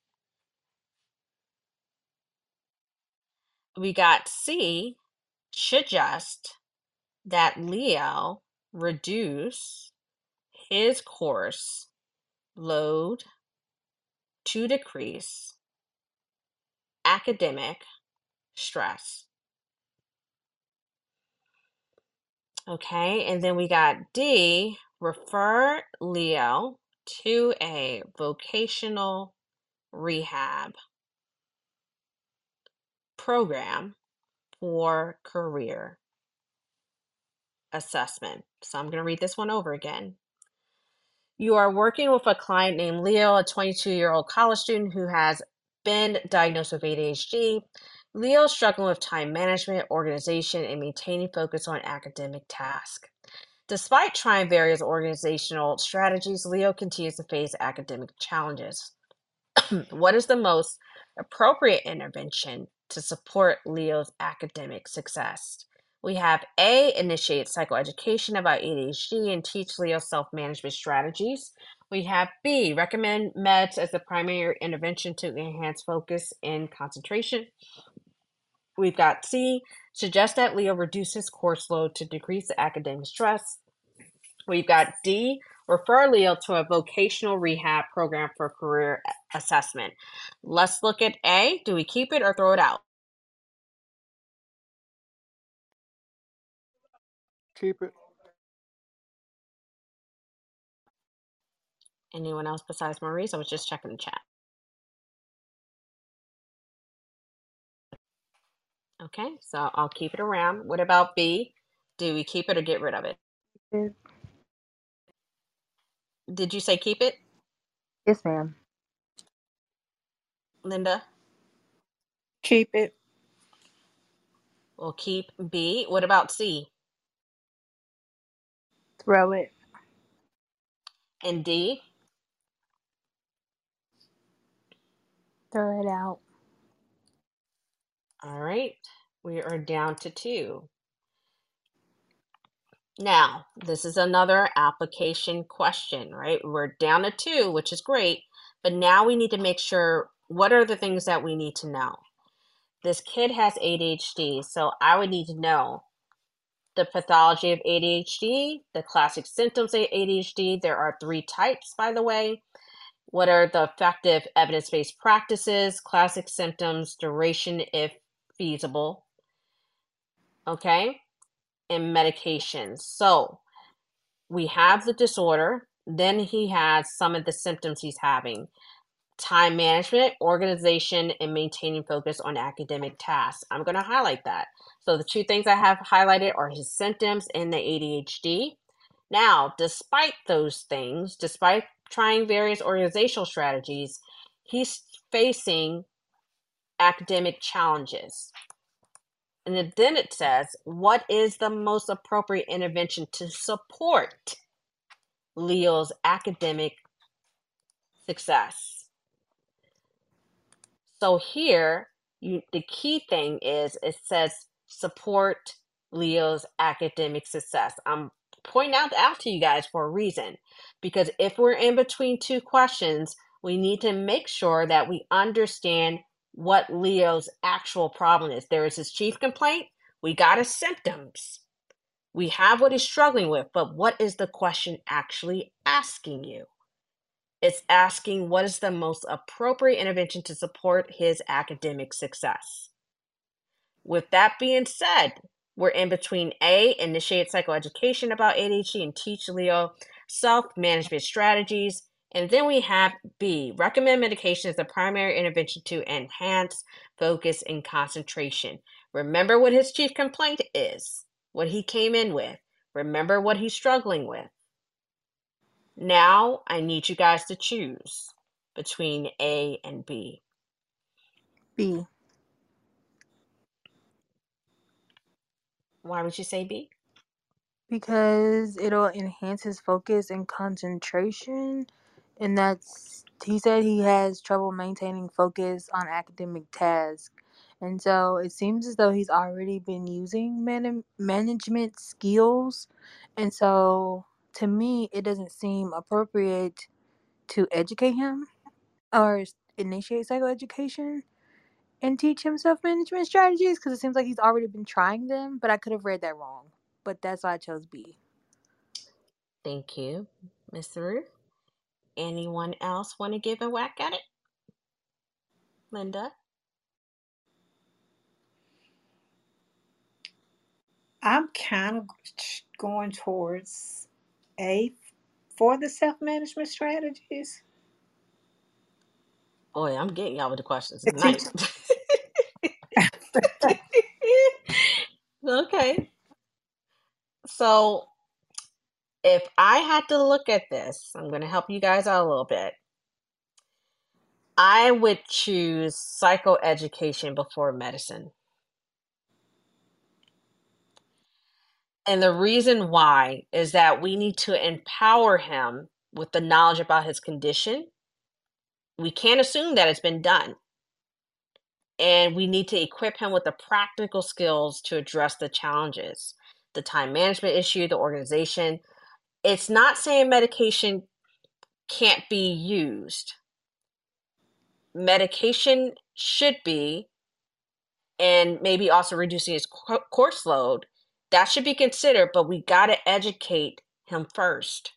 We 3.77 3.93
got 3.93 4.27
C 4.27 4.97
suggest 5.51 6.57
that 7.25 7.59
Leo 7.59 8.41
reduce 8.71 9.91
his 10.69 11.01
course 11.01 11.87
load 12.55 13.23
to 14.45 14.67
decrease 14.67 15.52
academic 17.05 17.77
stress. 18.55 19.25
Okay, 22.67 23.25
and 23.25 23.43
then 23.43 23.55
we 23.57 23.67
got 23.67 23.97
D, 24.13 24.77
refer 25.01 25.81
Leo 25.99 26.77
to 27.23 27.53
a 27.61 28.03
vocational 28.17 29.33
rehab 29.91 30.73
program 33.17 33.95
for 34.59 35.17
career 35.23 35.97
assessment. 37.73 38.45
So 38.63 38.79
I'm 38.79 38.85
going 38.85 38.97
to 38.97 39.03
read 39.03 39.19
this 39.19 39.37
one 39.37 39.49
over 39.49 39.73
again. 39.73 40.15
You 41.37 41.55
are 41.55 41.71
working 41.71 42.11
with 42.11 42.25
a 42.27 42.35
client 42.35 42.77
named 42.77 43.01
Leo, 43.01 43.35
a 43.35 43.43
22 43.43 43.91
year 43.91 44.11
old 44.11 44.27
college 44.27 44.59
student 44.59 44.93
who 44.93 45.07
has 45.07 45.41
been 45.83 46.19
diagnosed 46.29 46.71
with 46.71 46.83
ADHD. 46.83 47.61
Leo 48.13 48.47
struggling 48.47 48.87
with 48.87 48.99
time 48.99 49.33
management, 49.33 49.87
organization, 49.89 50.63
and 50.65 50.79
maintaining 50.79 51.29
focus 51.33 51.67
on 51.67 51.79
academic 51.83 52.43
tasks. 52.47 53.09
Despite 53.67 54.13
trying 54.13 54.49
various 54.49 54.81
organizational 54.81 55.77
strategies, 55.77 56.45
Leo 56.45 56.73
continues 56.73 57.15
to 57.15 57.23
face 57.23 57.55
academic 57.59 58.09
challenges. 58.19 58.91
what 59.89 60.15
is 60.15 60.25
the 60.25 60.35
most 60.35 60.77
appropriate 61.17 61.81
intervention 61.85 62.67
to 62.89 63.01
support 63.01 63.59
Leo's 63.65 64.11
academic 64.19 64.87
success? 64.87 65.65
We 66.03 66.15
have 66.15 66.43
A, 66.59 66.93
initiate 66.99 67.47
psychoeducation 67.47 68.37
about 68.37 68.61
ADHD 68.61 69.33
and 69.33 69.43
teach 69.43 69.79
Leo 69.79 69.99
self 69.99 70.27
management 70.33 70.73
strategies. 70.73 71.51
We 71.91 72.03
have 72.03 72.29
B, 72.43 72.73
recommend 72.73 73.33
meds 73.33 73.77
as 73.77 73.91
the 73.91 73.99
primary 73.99 74.57
intervention 74.61 75.13
to 75.15 75.27
enhance 75.27 75.83
focus 75.83 76.33
and 76.41 76.71
concentration. 76.71 77.47
We've 78.77 78.95
got 78.95 79.25
C, 79.25 79.61
suggest 79.93 80.35
that 80.37 80.55
Leo 80.55 80.73
reduce 80.73 81.13
his 81.13 81.29
course 81.29 81.69
load 81.69 81.93
to 81.95 82.05
decrease 82.05 82.49
academic 82.57 83.05
stress. 83.05 83.59
We've 84.47 84.65
got 84.65 84.93
D, 85.03 85.39
refer 85.67 86.09
Leo 86.09 86.35
to 86.47 86.55
a 86.55 86.63
vocational 86.63 87.37
rehab 87.37 87.85
program 87.93 88.29
for 88.35 88.49
career 88.49 89.03
assessment. 89.33 89.93
Let's 90.41 90.81
look 90.81 91.01
at 91.01 91.17
A. 91.25 91.61
Do 91.65 91.75
we 91.75 91.83
keep 91.83 92.11
it 92.11 92.23
or 92.23 92.33
throw 92.33 92.53
it 92.53 92.59
out? 92.59 92.81
Keep 97.59 97.83
it. 97.83 97.93
Anyone 102.15 102.47
else 102.47 102.63
besides 102.67 103.01
Maurice? 103.01 103.33
I 103.33 103.37
was 103.37 103.49
just 103.49 103.67
checking 103.69 103.91
the 103.91 103.97
chat. 103.97 104.21
Okay, 109.01 109.29
so 109.41 109.69
I'll 109.75 109.89
keep 109.89 110.13
it 110.13 110.21
around. 110.21 110.65
What 110.67 110.79
about 110.79 111.15
B? 111.15 111.53
Do 111.99 112.13
we 112.15 112.23
keep 112.23 112.49
it 112.49 112.57
or 112.57 112.63
get 112.63 112.81
rid 112.81 112.95
of 112.95 113.05
it? 113.05 113.17
It- 113.71 113.95
Did 116.33 116.53
you 116.53 116.59
say 116.61 116.77
keep 116.77 117.01
it, 117.01 117.17
Yes, 118.07 118.23
ma'am. 118.25 118.55
Linda? 120.63 121.03
Keep 122.43 122.71
it. 122.73 122.95
We'll 124.77 124.93
keep 124.93 125.31
B. 125.51 125.85
What 125.89 126.03
about 126.03 126.31
C 126.31 126.69
Throw 129.03 129.33
it. 129.33 129.53
and 131.23 131.45
D? 131.45 131.81
Throw 135.53 135.81
it 135.81 135.87
out. 135.87 136.19
All 138.23 138.39
right, 138.41 138.75
we 139.23 139.41
are 139.41 139.59
down 139.59 139.95
to 139.97 140.09
two. 140.09 140.69
Now, 142.99 143.47
this 143.55 143.85
is 143.85 143.97
another 143.97 144.49
application 144.55 145.43
question, 145.45 146.13
right? 146.15 146.39
We're 146.43 146.75
down 146.79 147.03
to 147.03 147.11
two, 147.11 147.51
which 147.51 147.73
is 147.73 147.81
great, 147.81 148.21
but 148.63 148.73
now 148.73 149.05
we 149.05 149.15
need 149.15 149.31
to 149.31 149.37
make 149.37 149.59
sure 149.59 150.09
what 150.29 150.53
are 150.53 150.65
the 150.65 150.77
things 150.77 151.05
that 151.05 151.23
we 151.23 151.35
need 151.35 151.55
to 151.57 151.69
know. 151.69 151.97
This 152.83 153.01
kid 153.01 153.31
has 153.31 153.55
ADHD, 153.55 154.45
so 154.45 154.71
I 154.81 154.97
would 154.97 155.09
need 155.09 155.27
to 155.27 155.39
know 155.39 155.83
the 156.75 156.85
pathology 156.85 157.51
of 157.51 157.59
ADHD, 157.67 158.61
the 158.73 158.83
classic 158.83 159.25
symptoms 159.25 159.73
of 159.73 159.81
ADHD. 159.81 160.61
There 160.61 160.77
are 160.77 160.97
three 161.01 161.21
types, 161.21 161.73
by 161.77 161.91
the 161.91 162.03
way. 162.03 162.41
What 163.13 163.29
are 163.29 163.45
the 163.45 163.65
effective 163.65 164.25
evidence 164.35 164.71
based 164.71 164.97
practices, 164.97 165.79
classic 165.79 166.27
symptoms, 166.27 166.95
duration 166.95 167.61
if 167.71 167.91
feasible? 168.39 169.05
Okay 170.47 170.99
and 171.69 171.95
medications. 171.95 172.81
So 172.81 173.39
we 174.29 174.47
have 174.47 174.83
the 174.83 174.93
disorder, 174.93 175.67
then 175.85 176.17
he 176.17 176.49
has 176.49 176.95
some 176.95 177.13
of 177.15 177.25
the 177.25 177.31
symptoms 177.31 177.81
he's 177.81 177.97
having 177.97 178.47
time 179.19 179.55
management, 179.55 180.13
organization, 180.19 181.11
and 181.21 181.35
maintaining 181.35 181.83
focus 181.83 182.19
on 182.19 182.35
academic 182.35 182.95
tasks. 182.97 183.43
I'm 183.51 183.63
going 183.63 183.75
to 183.75 183.83
highlight 183.83 184.23
that. 184.25 184.47
So 184.85 184.97
the 184.97 185.03
two 185.03 185.23
things 185.23 185.45
I 185.45 185.53
have 185.53 185.77
highlighted 185.79 186.33
are 186.35 186.49
his 186.49 186.71
symptoms 186.71 187.27
and 187.35 187.53
the 187.53 187.57
ADHD. 187.57 188.55
Now, 189.11 189.53
despite 189.55 190.15
those 190.27 190.61
things, 190.63 191.15
despite 191.15 191.65
trying 191.89 192.27
various 192.27 192.61
organizational 192.61 193.25
strategies, 193.25 193.99
he's 194.43 194.81
facing 195.11 195.85
academic 196.79 197.39
challenges. 197.39 198.31
And 199.45 199.73
then 199.75 199.97
it 199.97 200.13
says, 200.13 200.47
what 200.63 201.03
is 201.09 201.37
the 201.37 201.49
most 201.49 201.89
appropriate 201.89 202.47
intervention 202.47 203.07
to 203.13 203.29
support 203.29 204.35
Leo's 205.35 205.91
academic 206.03 206.73
success? 208.05 208.87
So 210.99 211.17
here, 211.17 211.87
you, 212.21 212.41
the 212.53 212.61
key 212.61 213.03
thing 213.09 213.39
is 213.41 213.77
it 213.83 213.97
says 214.01 214.33
support 214.67 215.55
Leo's 215.91 216.45
academic 216.57 217.27
success. 217.27 217.73
I'm 217.85 218.09
pointing 218.43 218.75
out 218.75 218.93
out 218.95 219.19
to 219.21 219.29
you 219.29 219.39
guys 219.39 219.65
for 219.65 219.85
a 219.85 219.89
reason 219.89 220.37
because 220.81 221.09
if 221.19 221.37
we're 221.37 221.53
in 221.53 221.75
between 221.75 222.19
two 222.19 222.41
questions, 222.41 223.15
we 223.41 223.57
need 223.57 223.81
to 223.81 223.93
make 223.93 224.27
sure 224.27 224.65
that 224.65 224.89
we 224.89 225.05
understand 225.11 225.99
what 226.33 226.73
Leo's 226.73 227.29
actual 227.43 227.89
problem 227.89 228.31
is. 228.31 228.47
There 228.47 228.65
is 228.65 228.75
his 228.75 228.91
chief 228.91 229.19
complaint. 229.19 229.67
We 230.01 230.13
got 230.13 230.37
his 230.37 230.53
symptoms. 230.53 231.39
We 232.13 232.29
have 232.29 232.61
what 232.61 232.71
he's 232.71 232.83
struggling 232.83 233.29
with, 233.29 233.47
but 233.53 233.75
what 233.75 233.99
is 233.99 234.15
the 234.15 234.27
question 234.27 234.77
actually 234.87 235.51
asking 235.65 236.23
you? 236.25 236.45
It's 237.41 237.63
asking 237.69 238.29
what 238.29 238.45
is 238.45 238.59
the 238.59 238.71
most 238.71 239.05
appropriate 239.09 239.79
intervention 239.79 240.21
to 240.23 240.35
support 240.35 240.93
his 240.97 241.21
academic 241.27 241.93
success. 241.93 242.69
With 243.83 244.09
that 244.11 244.35
being 244.39 244.65
said, 244.65 245.13
we're 245.55 245.69
in 245.69 245.89
between 245.89 246.33
A, 246.41 246.75
initiate 246.79 247.31
psychoeducation 247.31 248.11
about 248.11 248.35
ADHD 248.35 248.83
and 248.83 248.95
teach 248.95 249.29
Leo 249.29 249.73
self 250.07 250.45
management 250.57 251.03
strategies, 251.03 251.83
and 252.11 252.29
then 252.29 252.45
we 252.47 252.61
have 252.61 252.93
B, 253.19 253.53
recommend 253.55 254.01
medication 254.01 254.49
as 254.49 254.55
the 254.55 254.65
primary 254.65 255.17
intervention 255.17 255.61
to 255.65 255.91
enhance 255.91 256.63
focus 256.97 257.43
and 257.47 257.63
concentration. 257.63 258.59
Remember 258.93 259.39
what 259.39 259.53
his 259.53 259.71
chief 259.71 259.93
complaint 259.93 260.41
is, 260.53 261.05
what 261.31 261.47
he 261.47 261.63
came 261.63 261.95
in 261.95 262.13
with. 262.13 262.37
Remember 262.73 263.19
what 263.21 263.37
he's 263.37 263.53
struggling 263.53 264.07
with. 264.07 264.27
Now 265.75 266.41
I 266.47 266.61
need 266.61 266.89
you 266.89 266.95
guys 266.95 267.25
to 267.25 267.35
choose 267.35 268.09
between 268.55 269.09
A 269.19 269.59
and 269.63 269.85
B. 269.85 270.21
B. 271.55 271.85
Why 275.83 276.03
would 276.03 276.17
you 276.19 276.25
say 276.25 276.45
B? 276.45 276.71
because 277.69 278.57
it'll 278.57 278.89
enhance 278.89 279.43
his 279.43 279.59
focus 279.61 280.11
and 280.11 280.27
concentration 280.27 281.67
and 282.19 282.37
that's 282.37 283.03
he 283.25 283.39
said 283.39 283.63
he 283.63 283.79
has 283.81 284.21
trouble 284.21 284.51
maintaining 284.53 285.09
focus 285.09 285.69
on 285.73 285.87
academic 285.89 286.43
tasks 286.53 287.11
and 287.61 287.81
so 287.81 288.17
it 288.17 288.31
seems 288.31 288.67
as 288.67 288.77
though 288.77 288.91
he's 288.91 289.09
already 289.09 289.59
been 289.59 289.87
using 289.87 290.45
man- 290.45 290.83
management 290.99 291.79
skills 291.79 292.69
and 293.17 293.33
so 293.33 294.05
to 294.33 294.47
me 294.47 294.89
it 294.93 295.03
doesn't 295.03 295.31
seem 295.33 295.73
appropriate 295.73 296.67
to 297.27 297.47
educate 297.51 297.93
him 297.93 298.27
or 298.93 299.23
initiate 299.57 300.07
psychoeducation 300.07 301.03
and 301.83 301.99
teach 301.99 302.23
him 302.25 302.37
self-management 302.39 303.07
strategies 303.07 303.59
because 303.59 303.73
it 303.73 303.81
seems 303.81 303.95
like 303.97 304.07
he's 304.07 304.19
already 304.19 304.47
been 304.47 304.65
trying 304.65 305.07
them 305.07 305.39
but 305.41 305.51
i 305.51 305.57
could 305.57 305.73
have 305.73 305.85
read 305.85 306.01
that 306.01 306.17
wrong 306.17 306.45
but 306.85 307.01
that's 307.03 307.23
why 307.23 307.35
i 307.35 307.37
chose 307.39 307.67
b 307.67 307.97
Thank 309.43 309.77
you, 309.77 310.07
Mr. 310.53 310.77
Ruth. 310.77 311.05
Anyone 311.97 312.55
else 312.61 312.99
want 312.99 313.13
to 313.13 313.19
give 313.19 313.41
a 313.41 313.49
whack 313.49 313.77
at 313.79 313.93
it? 313.93 314.01
Linda? 315.71 316.11
I'm 321.03 321.29
kind 321.29 321.77
of 321.77 321.87
going 322.57 322.91
towards 322.91 323.87
A 324.39 324.73
for 325.37 325.57
the 325.59 325.69
self 325.69 325.97
management 326.01 326.49
strategies. 326.49 327.43
Boy, 329.53 329.75
I'm 329.77 329.89
getting 329.89 330.17
y'all 330.17 330.29
with 330.31 330.37
the 330.37 330.43
questions 330.43 330.85
The 330.85 330.91
tonight. 330.91 331.23
okay. 335.27 335.91
So 337.27 337.85
if 339.03 339.23
I 339.37 339.57
had 339.59 339.83
to 339.89 340.03
look 340.03 340.29
at 340.29 340.43
this, 340.49 340.91
I'm 340.95 341.09
going 341.09 341.21
to 341.21 341.27
help 341.27 341.49
you 341.49 341.59
guys 341.59 341.87
out 341.87 342.05
a 342.05 342.09
little 342.09 342.25
bit. 342.25 342.53
I 344.37 344.71
would 344.71 345.03
choose 345.07 345.75
psychoeducation 345.75 347.15
before 347.15 347.53
medicine. 347.53 348.11
And 351.85 352.01
the 352.01 352.13
reason 352.13 352.69
why 352.69 353.23
is 353.33 353.51
that 353.51 353.81
we 353.81 353.95
need 353.95 354.17
to 354.19 354.47
empower 354.47 355.17
him 355.17 355.67
with 355.93 356.11
the 356.13 356.21
knowledge 356.21 356.59
about 356.59 356.85
his 356.85 356.99
condition. 356.99 357.67
We 358.79 358.89
can't 358.89 359.19
assume 359.19 359.55
that 359.55 359.67
it's 359.67 359.81
been 359.81 360.01
done. 360.01 360.35
And 361.79 362.15
we 362.15 362.27
need 362.27 362.47
to 362.49 362.61
equip 362.61 362.97
him 362.97 363.11
with 363.11 363.23
the 363.23 363.31
practical 363.33 364.01
skills 364.01 364.61
to 364.61 364.77
address 364.77 365.15
the 365.15 365.29
challenges, 365.29 366.13
the 366.53 366.61
time 366.61 366.93
management 366.93 367.35
issue, 367.35 367.67
the 367.67 367.77
organization. 367.77 368.59
It's 369.23 369.49
not 369.49 369.77
saying 369.77 370.09
medication 370.09 370.83
can't 371.67 372.03
be 372.09 372.31
used. 372.31 373.13
Medication 374.75 375.73
should 375.93 376.37
be, 376.45 376.87
and 377.99 378.41
maybe 378.41 378.69
also 378.69 378.95
reducing 378.95 379.33
his 379.33 379.45
course 379.45 380.25
load 380.25 380.65
that 381.13 381.25
should 381.25 381.43
be 381.43 381.53
considered, 381.53 382.09
but 382.11 382.27
we 382.27 382.41
got 382.41 382.65
to 382.65 382.89
educate 382.89 383.61
him 383.85 384.07
first. 384.15 384.73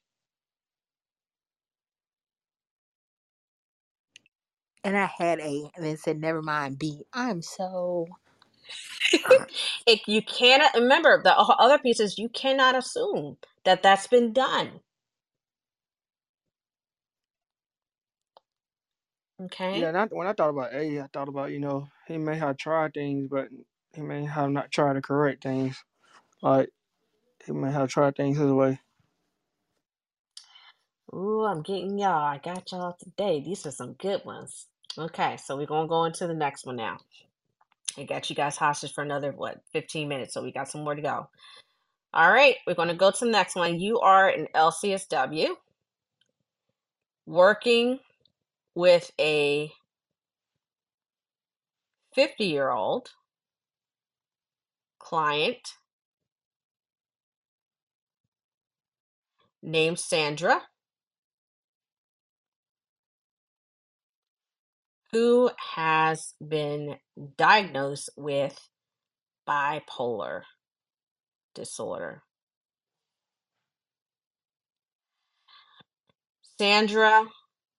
And 4.86 4.96
I 4.98 5.10
had 5.18 5.40
A 5.40 5.70
and 5.76 5.86
then 5.86 5.98
said, 5.98 6.20
never 6.20 6.42
mind 6.42 6.78
B. 6.78 7.02
I'm 7.14 7.42
so. 7.42 8.08
if 9.86 10.08
you 10.08 10.22
cannot 10.22 10.74
remember 10.74 11.22
the 11.22 11.36
other 11.36 11.78
pieces, 11.78 12.18
you 12.18 12.28
cannot 12.30 12.76
assume 12.76 13.38
that 13.64 13.82
that's 13.82 14.08
been 14.08 14.32
done. 14.32 14.80
Okay. 19.42 19.82
Yeah, 19.82 19.92
not 19.92 20.14
when 20.14 20.26
I 20.28 20.34
thought 20.34 20.50
about 20.50 20.74
A, 20.74 21.00
I 21.02 21.08
thought 21.12 21.28
about 21.28 21.52
you 21.52 21.60
know 21.60 21.88
he 22.08 22.18
may 22.18 22.38
have 22.38 22.56
tried 22.58 22.94
things, 22.94 23.28
but 23.30 23.48
he 23.94 24.02
may 24.02 24.24
have 24.26 24.50
not 24.50 24.72
tried 24.72 24.94
to 24.94 25.02
correct 25.02 25.42
things. 25.44 25.82
Like 26.42 26.70
he 27.46 27.52
may 27.52 27.72
have 27.72 27.90
tried 27.90 28.16
things 28.16 28.38
his 28.38 28.52
way. 28.52 28.80
Ooh, 31.14 31.44
I'm 31.44 31.62
getting 31.62 31.98
y'all. 31.98 32.24
I 32.24 32.38
got 32.38 32.72
y'all 32.72 32.96
today. 33.00 33.40
These 33.40 33.66
are 33.66 33.72
some 33.72 33.94
good 33.94 34.24
ones. 34.24 34.66
Okay, 34.98 35.36
so 35.36 35.56
we're 35.56 35.66
gonna 35.66 35.88
go 35.88 36.04
into 36.04 36.26
the 36.26 36.34
next 36.34 36.64
one 36.64 36.76
now. 36.76 36.98
I 37.98 38.04
got 38.04 38.30
you 38.30 38.36
guys 38.36 38.56
hostage 38.56 38.92
for 38.92 39.02
another 39.02 39.32
what 39.32 39.60
15 39.72 40.08
minutes, 40.08 40.34
so 40.34 40.42
we 40.42 40.52
got 40.52 40.68
some 40.68 40.84
more 40.84 40.94
to 40.94 41.02
go. 41.02 41.28
All 42.14 42.32
right, 42.32 42.56
we're 42.66 42.74
gonna 42.74 42.94
go 42.94 43.10
to 43.10 43.24
the 43.24 43.30
next 43.30 43.56
one. 43.56 43.78
You 43.78 44.00
are 44.00 44.28
an 44.28 44.48
LCSW 44.54 45.48
working 47.26 47.98
with 48.74 49.10
a 49.20 49.70
50 52.14 52.44
year 52.44 52.70
old 52.70 53.10
client 54.98 55.74
named 59.62 59.98
Sandra, 59.98 60.62
who 65.16 65.50
has 65.74 66.34
been 66.46 66.96
diagnosed 67.38 68.10
with 68.18 68.68
bipolar 69.48 70.42
disorder. 71.54 72.22
Sandra 76.58 77.24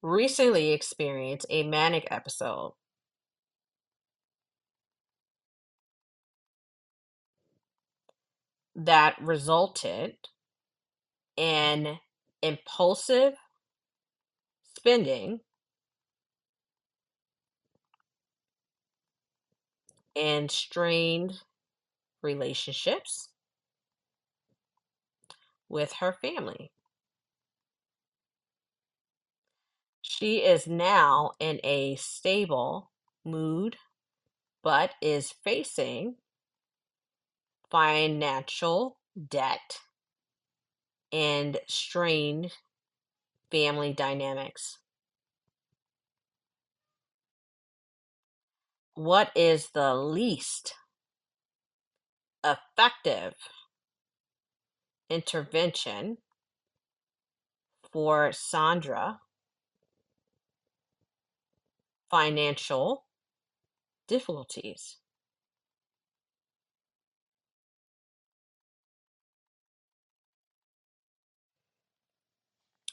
recently 0.02 0.71
experienced 0.71 1.45
a 1.52 1.62
manic 1.62 2.08
episode. 2.10 2.73
That 8.76 9.15
resulted 9.21 10.15
in 11.36 12.00
impulsive 12.41 13.34
spending 14.76 15.41
and 20.17 20.49
strained 20.49 21.41
relationships 22.21 23.30
with 25.69 25.93
her 25.93 26.12
family. 26.12 26.71
She 30.01 30.38
is 30.43 30.67
now 30.67 31.32
in 31.39 31.60
a 31.63 31.95
stable 31.97 32.91
mood, 33.23 33.77
but 34.63 34.95
is 35.01 35.32
facing 35.32 36.15
financial 37.69 38.97
debt 39.30 39.80
and 41.12 41.60
strained 41.67 42.53
family 43.51 43.93
dynamics. 43.93 44.77
What 48.97 49.31
is 49.36 49.69
the 49.75 49.93
least 49.93 50.73
effective 52.43 53.36
intervention 55.07 56.17
for 57.93 58.31
Sandra 58.31 59.19
financial 62.10 63.05
difficulties? 64.07 64.97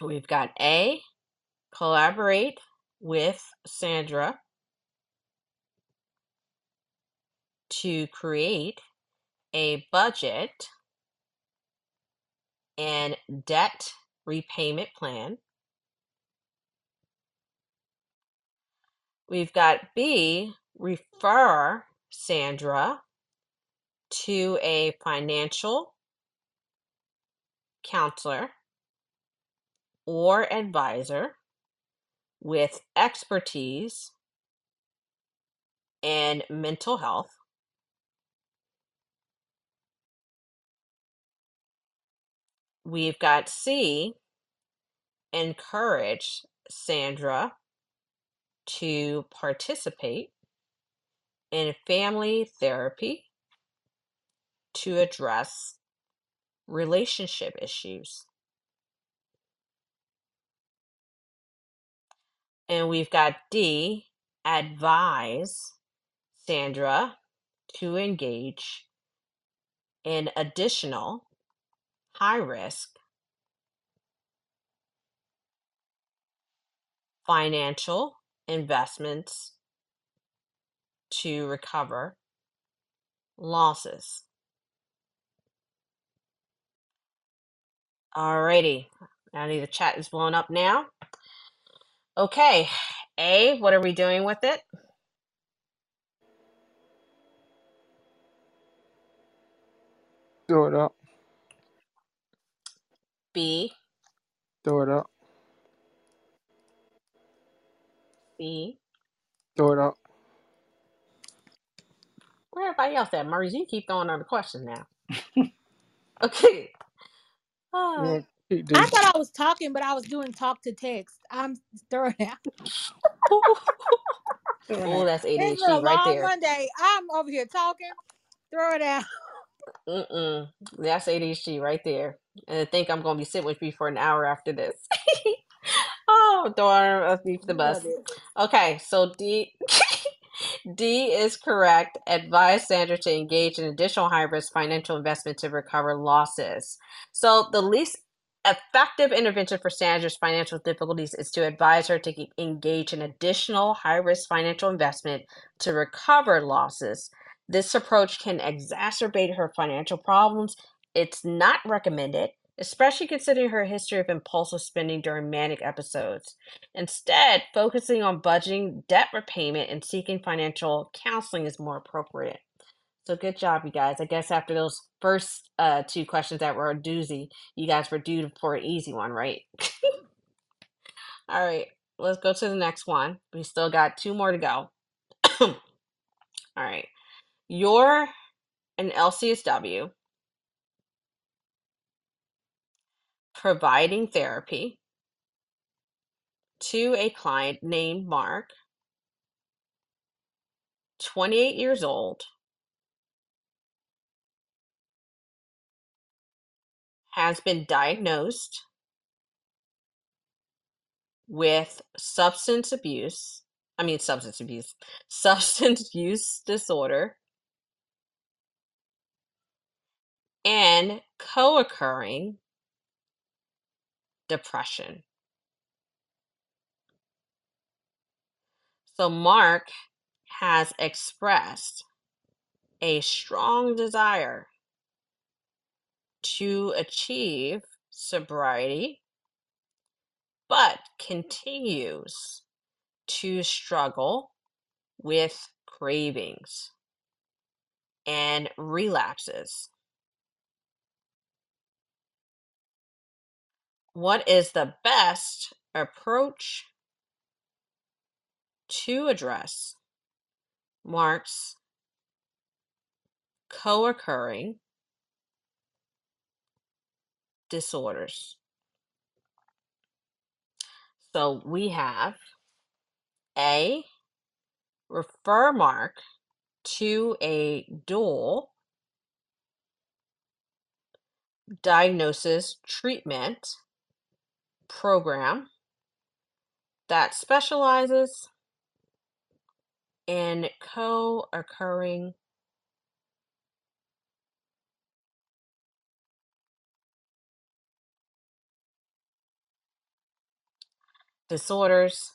We've 0.03 0.27
got 0.27 0.51
A, 0.61 1.01
collaborate 1.75 2.61
with 3.01 3.43
Sandra 3.67 4.39
to 7.69 8.07
create 8.09 8.81
a 9.55 9.87
budget 9.93 10.69
and 12.77 13.17
debt 13.47 13.93
repayment 14.27 14.89
plan. 14.97 15.39
We've 19.29 19.53
got 19.53 19.95
B, 19.95 20.55
refer 20.79 21.85
Sandra 22.11 23.03
to 24.11 24.59
a 24.63 24.93
financial 25.03 25.95
counselor 27.83 28.51
or 30.07 30.53
advisor 30.53 31.37
with 32.41 32.81
expertise 32.97 34.13
in 36.03 36.43
mental 36.51 36.99
health. 36.99 37.31
We've 42.85 43.19
got 43.19 43.49
C, 43.49 44.15
encourage 45.33 46.43
Sandra 46.71 47.55
to 48.67 49.25
participate 49.31 50.31
in 51.51 51.75
family 51.87 52.51
therapy 52.61 53.25
to 54.75 54.99
address 54.99 55.77
relationship 56.67 57.57
issues. 57.61 58.27
And 62.69 62.89
we've 62.89 63.11
got 63.11 63.37
D, 63.51 64.07
advise 64.45 65.73
Sandra 66.37 67.17
to 67.75 67.97
engage 67.97 68.87
in 70.05 70.31
additional 70.37 71.25
high 72.25 72.39
risk 72.39 72.89
financial 77.27 78.15
investments 78.49 79.53
to 81.11 81.47
recover 81.47 82.17
losses. 83.37 84.23
Alrighty, 88.17 88.87
I 89.35 89.47
the 89.61 89.67
chat 89.67 89.99
is 89.99 90.09
blowing 90.09 90.33
up 90.33 90.49
now. 90.49 90.87
Okay, 92.17 92.71
A, 93.21 93.59
what 93.59 93.75
are 93.75 93.83
we 93.83 93.93
doing 93.93 94.25
with 94.25 94.39
it? 94.45 94.63
Do 100.49 100.65
it 100.65 100.75
up. 100.75 100.95
B, 103.35 103.73
Throw 104.65 104.83
it 104.83 104.91
out. 104.91 105.11
C. 108.41 108.79
Throw 109.57 109.73
it 109.73 109.81
out. 109.81 109.99
Where 112.53 112.71
everybody 112.71 112.97
else 112.97 113.11
at? 113.15 113.27
Maurice, 113.29 113.55
you 113.55 113.67
keep 113.67 113.87
throwing 113.89 114.11
on 114.11 114.21
the 114.21 114.27
questions 114.27 114.65
now. 114.67 114.87
okay. 116.23 116.71
Ah. 117.75 117.97
You 117.97 118.05
want 118.05 118.27
to 118.51 118.57
keep 118.57 118.67
I 118.75 118.87
D? 118.87 118.93
thought 118.93 119.15
I 119.15 119.19
was 119.19 119.31
talking, 119.31 119.73
but 119.73 119.83
I 119.83 119.95
was 119.95 120.05
doing 120.05 120.33
talk 120.33 120.63
to 120.63 120.73
text. 120.73 121.17
I'm 121.31 121.57
throwing 121.91 122.17
out. 122.23 122.39
Oh, 124.71 125.05
that's 125.05 125.25
It's 125.37 125.61
been 125.61 125.77
a 125.77 125.81
right 125.83 126.03
long 126.05 126.05
there. 126.05 126.23
Monday. 126.23 126.69
I'm 126.81 127.05
over 127.15 127.31
here 127.31 127.47
talking. 127.47 127.93
Throw 128.53 128.75
it 128.75 128.83
out. 128.83 129.05
Mm-mm. 129.89 130.49
That's 130.79 131.07
ADHD 131.07 131.61
right 131.61 131.83
there. 131.85 132.19
And 132.49 132.61
I 132.61 132.65
think 132.65 132.91
I'm 132.91 133.03
going 133.03 133.17
to 133.17 133.21
be 133.21 133.25
sitting 133.25 133.47
with 133.47 133.63
you 133.63 133.73
for 133.73 133.89
an 133.89 133.99
hour 133.99 134.25
after 134.25 134.53
this. 134.53 134.75
oh, 136.09 136.53
throwing 136.57 137.03
us 137.03 137.21
beneath 137.25 137.47
the 137.47 137.55
bus. 137.55 137.85
Okay, 138.39 138.79
so 138.85 139.13
D 139.17 139.55
D 140.75 141.13
is 141.13 141.37
correct. 141.37 141.99
Advise 142.07 142.67
Sandra 142.67 142.99
to 142.99 143.15
engage 143.15 143.59
in 143.59 143.67
additional 143.67 144.09
high 144.09 144.23
risk 144.23 144.53
financial 144.53 144.97
investment 144.97 145.39
to 145.39 145.51
recover 145.51 145.95
losses. 145.95 146.79
So 147.13 147.49
the 147.53 147.63
least 147.63 147.99
effective 148.47 149.13
intervention 149.13 149.59
for 149.61 149.71
Sandra's 149.71 150.17
financial 150.17 150.59
difficulties 150.59 151.15
is 151.15 151.31
to 151.31 151.47
advise 151.47 151.89
her 151.89 151.99
to 151.99 152.27
engage 152.39 152.93
in 152.93 153.01
additional 153.01 153.75
high 153.75 153.97
risk 153.97 154.29
financial 154.29 154.69
investment 154.69 155.25
to 155.61 155.73
recover 155.73 156.41
losses. 156.43 157.11
This 157.49 157.75
approach 157.75 158.19
can 158.19 158.39
exacerbate 158.39 159.37
her 159.37 159.53
financial 159.55 159.99
problems. 159.99 160.57
It's 160.95 161.25
not 161.25 161.61
recommended, 161.65 162.31
especially 162.59 163.09
considering 163.09 163.51
her 163.51 163.65
history 163.65 163.99
of 163.99 164.09
impulsive 164.09 164.61
spending 164.61 165.01
during 165.01 165.29
manic 165.29 165.61
episodes. 165.61 166.37
Instead, 166.75 167.43
focusing 167.53 168.03
on 168.03 168.23
budgeting, 168.23 168.87
debt 168.87 169.09
repayment, 169.13 169.71
and 169.71 169.85
seeking 169.85 170.21
financial 170.23 170.91
counseling 170.95 171.47
is 171.47 171.59
more 171.59 171.77
appropriate. 171.77 172.39
So 173.07 173.17
good 173.17 173.37
job, 173.37 173.63
you 173.65 173.71
guys. 173.71 173.97
I 174.01 174.07
guess 174.07 174.31
after 174.31 174.55
those 174.55 174.81
first 175.01 175.51
uh, 175.59 175.83
two 175.87 176.07
questions 176.07 176.41
that 176.41 176.57
were 176.57 176.71
a 176.71 176.77
doozy, 176.77 177.29
you 177.55 177.67
guys 177.67 177.91
were 177.91 177.99
due 177.99 178.31
for 178.41 178.55
an 178.55 178.65
easy 178.65 178.95
one, 178.95 179.11
right? 179.13 179.43
All 181.29 181.45
right, 181.45 181.67
let's 181.99 182.19
go 182.19 182.33
to 182.33 182.49
the 182.49 182.55
next 182.55 182.87
one. 182.87 183.19
We 183.33 183.43
still 183.43 183.71
got 183.71 183.99
two 183.99 184.15
more 184.15 184.33
to 184.33 184.39
go. 184.39 184.71
All 185.41 185.55
right, 186.57 186.87
you're 187.49 188.09
an 188.79 188.91
LCSW 188.91 189.91
providing 193.45 194.09
therapy 194.09 194.79
to 196.61 196.95
a 196.97 197.11
client 197.11 197.59
named 197.61 198.09
Mark, 198.09 198.49
28 201.03 201.55
years 201.55 201.85
old, 201.85 202.23
has 207.11 207.39
been 207.41 207.67
diagnosed 207.69 208.65
with 211.29 211.83
substance 211.99 212.73
abuse. 212.73 213.43
I 213.77 213.83
mean, 213.83 213.99
substance 213.99 214.41
abuse, 214.41 214.75
substance 215.09 215.95
use 215.95 216.41
disorder, 216.47 217.19
and 220.47 221.03
co 221.19 221.59
occurring 221.59 222.39
depression. 224.29 225.03
So, 228.97 229.11
Mark 229.11 229.69
has 230.41 230.73
expressed 230.79 231.85
a 232.81 233.01
strong 233.01 233.75
desire 233.77 234.47
to 236.23 236.73
achieve 236.77 237.63
sobriety, 237.91 239.01
but 240.49 240.79
continues 240.99 242.43
to 243.07 243.43
struggle 243.43 244.31
with 245.03 245.49
cravings 245.67 246.71
and 248.07 248.51
relapses. 248.57 249.71
What 253.95 254.29
is 254.29 254.51
the 254.51 254.75
best 254.83 255.53
approach 255.73 256.67
to 258.69 259.07
address 259.07 259.77
Mark's 260.85 261.55
co 263.49 263.87
occurring 263.87 264.57
disorders? 267.49 268.37
So 271.13 271.41
we 271.47 271.69
have 271.69 272.17
A, 273.39 273.85
refer 274.89 275.53
Mark 275.53 276.01
to 276.65 277.17
a 277.23 277.65
dual 277.87 278.51
diagnosis 281.63 282.57
treatment 282.67 283.55
program 284.81 285.49
that 286.89 287.15
specializes 287.15 288.29
in 290.07 290.49
co 290.61 291.27
occurring 291.33 292.15
disorders. 301.29 302.13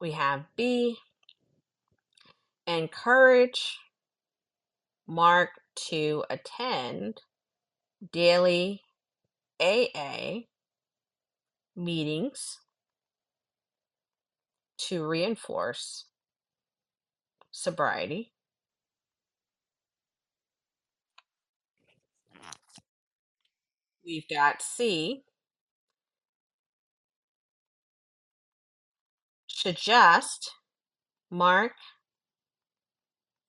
We 0.00 0.12
have 0.12 0.44
B, 0.56 0.96
encourage 2.66 3.78
Mark 5.06 5.50
to 5.88 6.24
attend 6.30 7.20
daily 8.12 8.82
AA 9.60 10.40
meetings 11.74 12.58
to 14.78 15.06
reinforce 15.06 16.04
sobriety. 17.50 18.32
We've 24.04 24.28
got 24.28 24.62
C, 24.62 25.24
suggest 29.48 30.52
Mark 31.30 31.72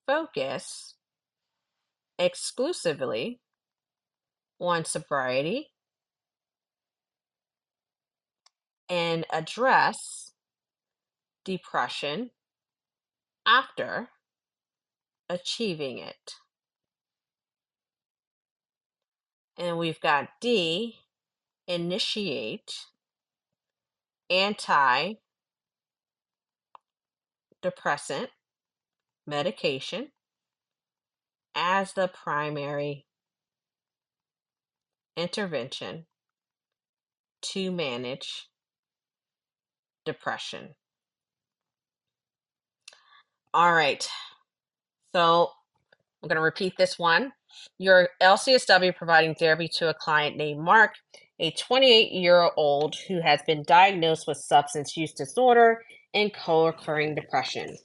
focus 0.05 0.95
exclusively 2.17 3.39
on 4.59 4.85
sobriety 4.85 5.71
and 8.89 9.25
address 9.31 10.33
depression 11.45 12.31
after 13.45 14.09
achieving 15.29 15.99
it. 15.99 16.35
And 19.57 19.77
we've 19.77 19.99
got 19.99 20.29
D, 20.41 20.99
initiate 21.67 22.85
antidepressant 24.31 25.17
medication 29.27 30.11
as 31.55 31.93
the 31.93 32.07
primary 32.07 33.05
intervention 35.19 36.05
to 37.41 37.71
manage 37.71 38.47
depression. 40.05 40.69
All 43.53 43.73
right. 43.73 44.07
So 45.13 45.49
I'm 46.21 46.29
going 46.29 46.37
to 46.37 46.41
repeat 46.41 46.73
this 46.77 46.99
one. 46.99 47.31
Your 47.77 48.09
LCSW 48.21 48.95
providing 48.95 49.35
therapy 49.35 49.69
to 49.75 49.89
a 49.89 49.93
client 49.93 50.37
named 50.37 50.61
Mark, 50.61 50.93
a 51.39 51.51
28 51.51 52.11
year 52.11 52.49
old 52.57 52.95
who 53.07 53.21
has 53.21 53.41
been 53.47 53.63
diagnosed 53.67 54.27
with 54.27 54.37
substance 54.37 54.95
use 54.97 55.13
disorder 55.13 55.79
and 56.13 56.33
co 56.33 56.67
occurring 56.67 57.15
depression. 57.15 57.77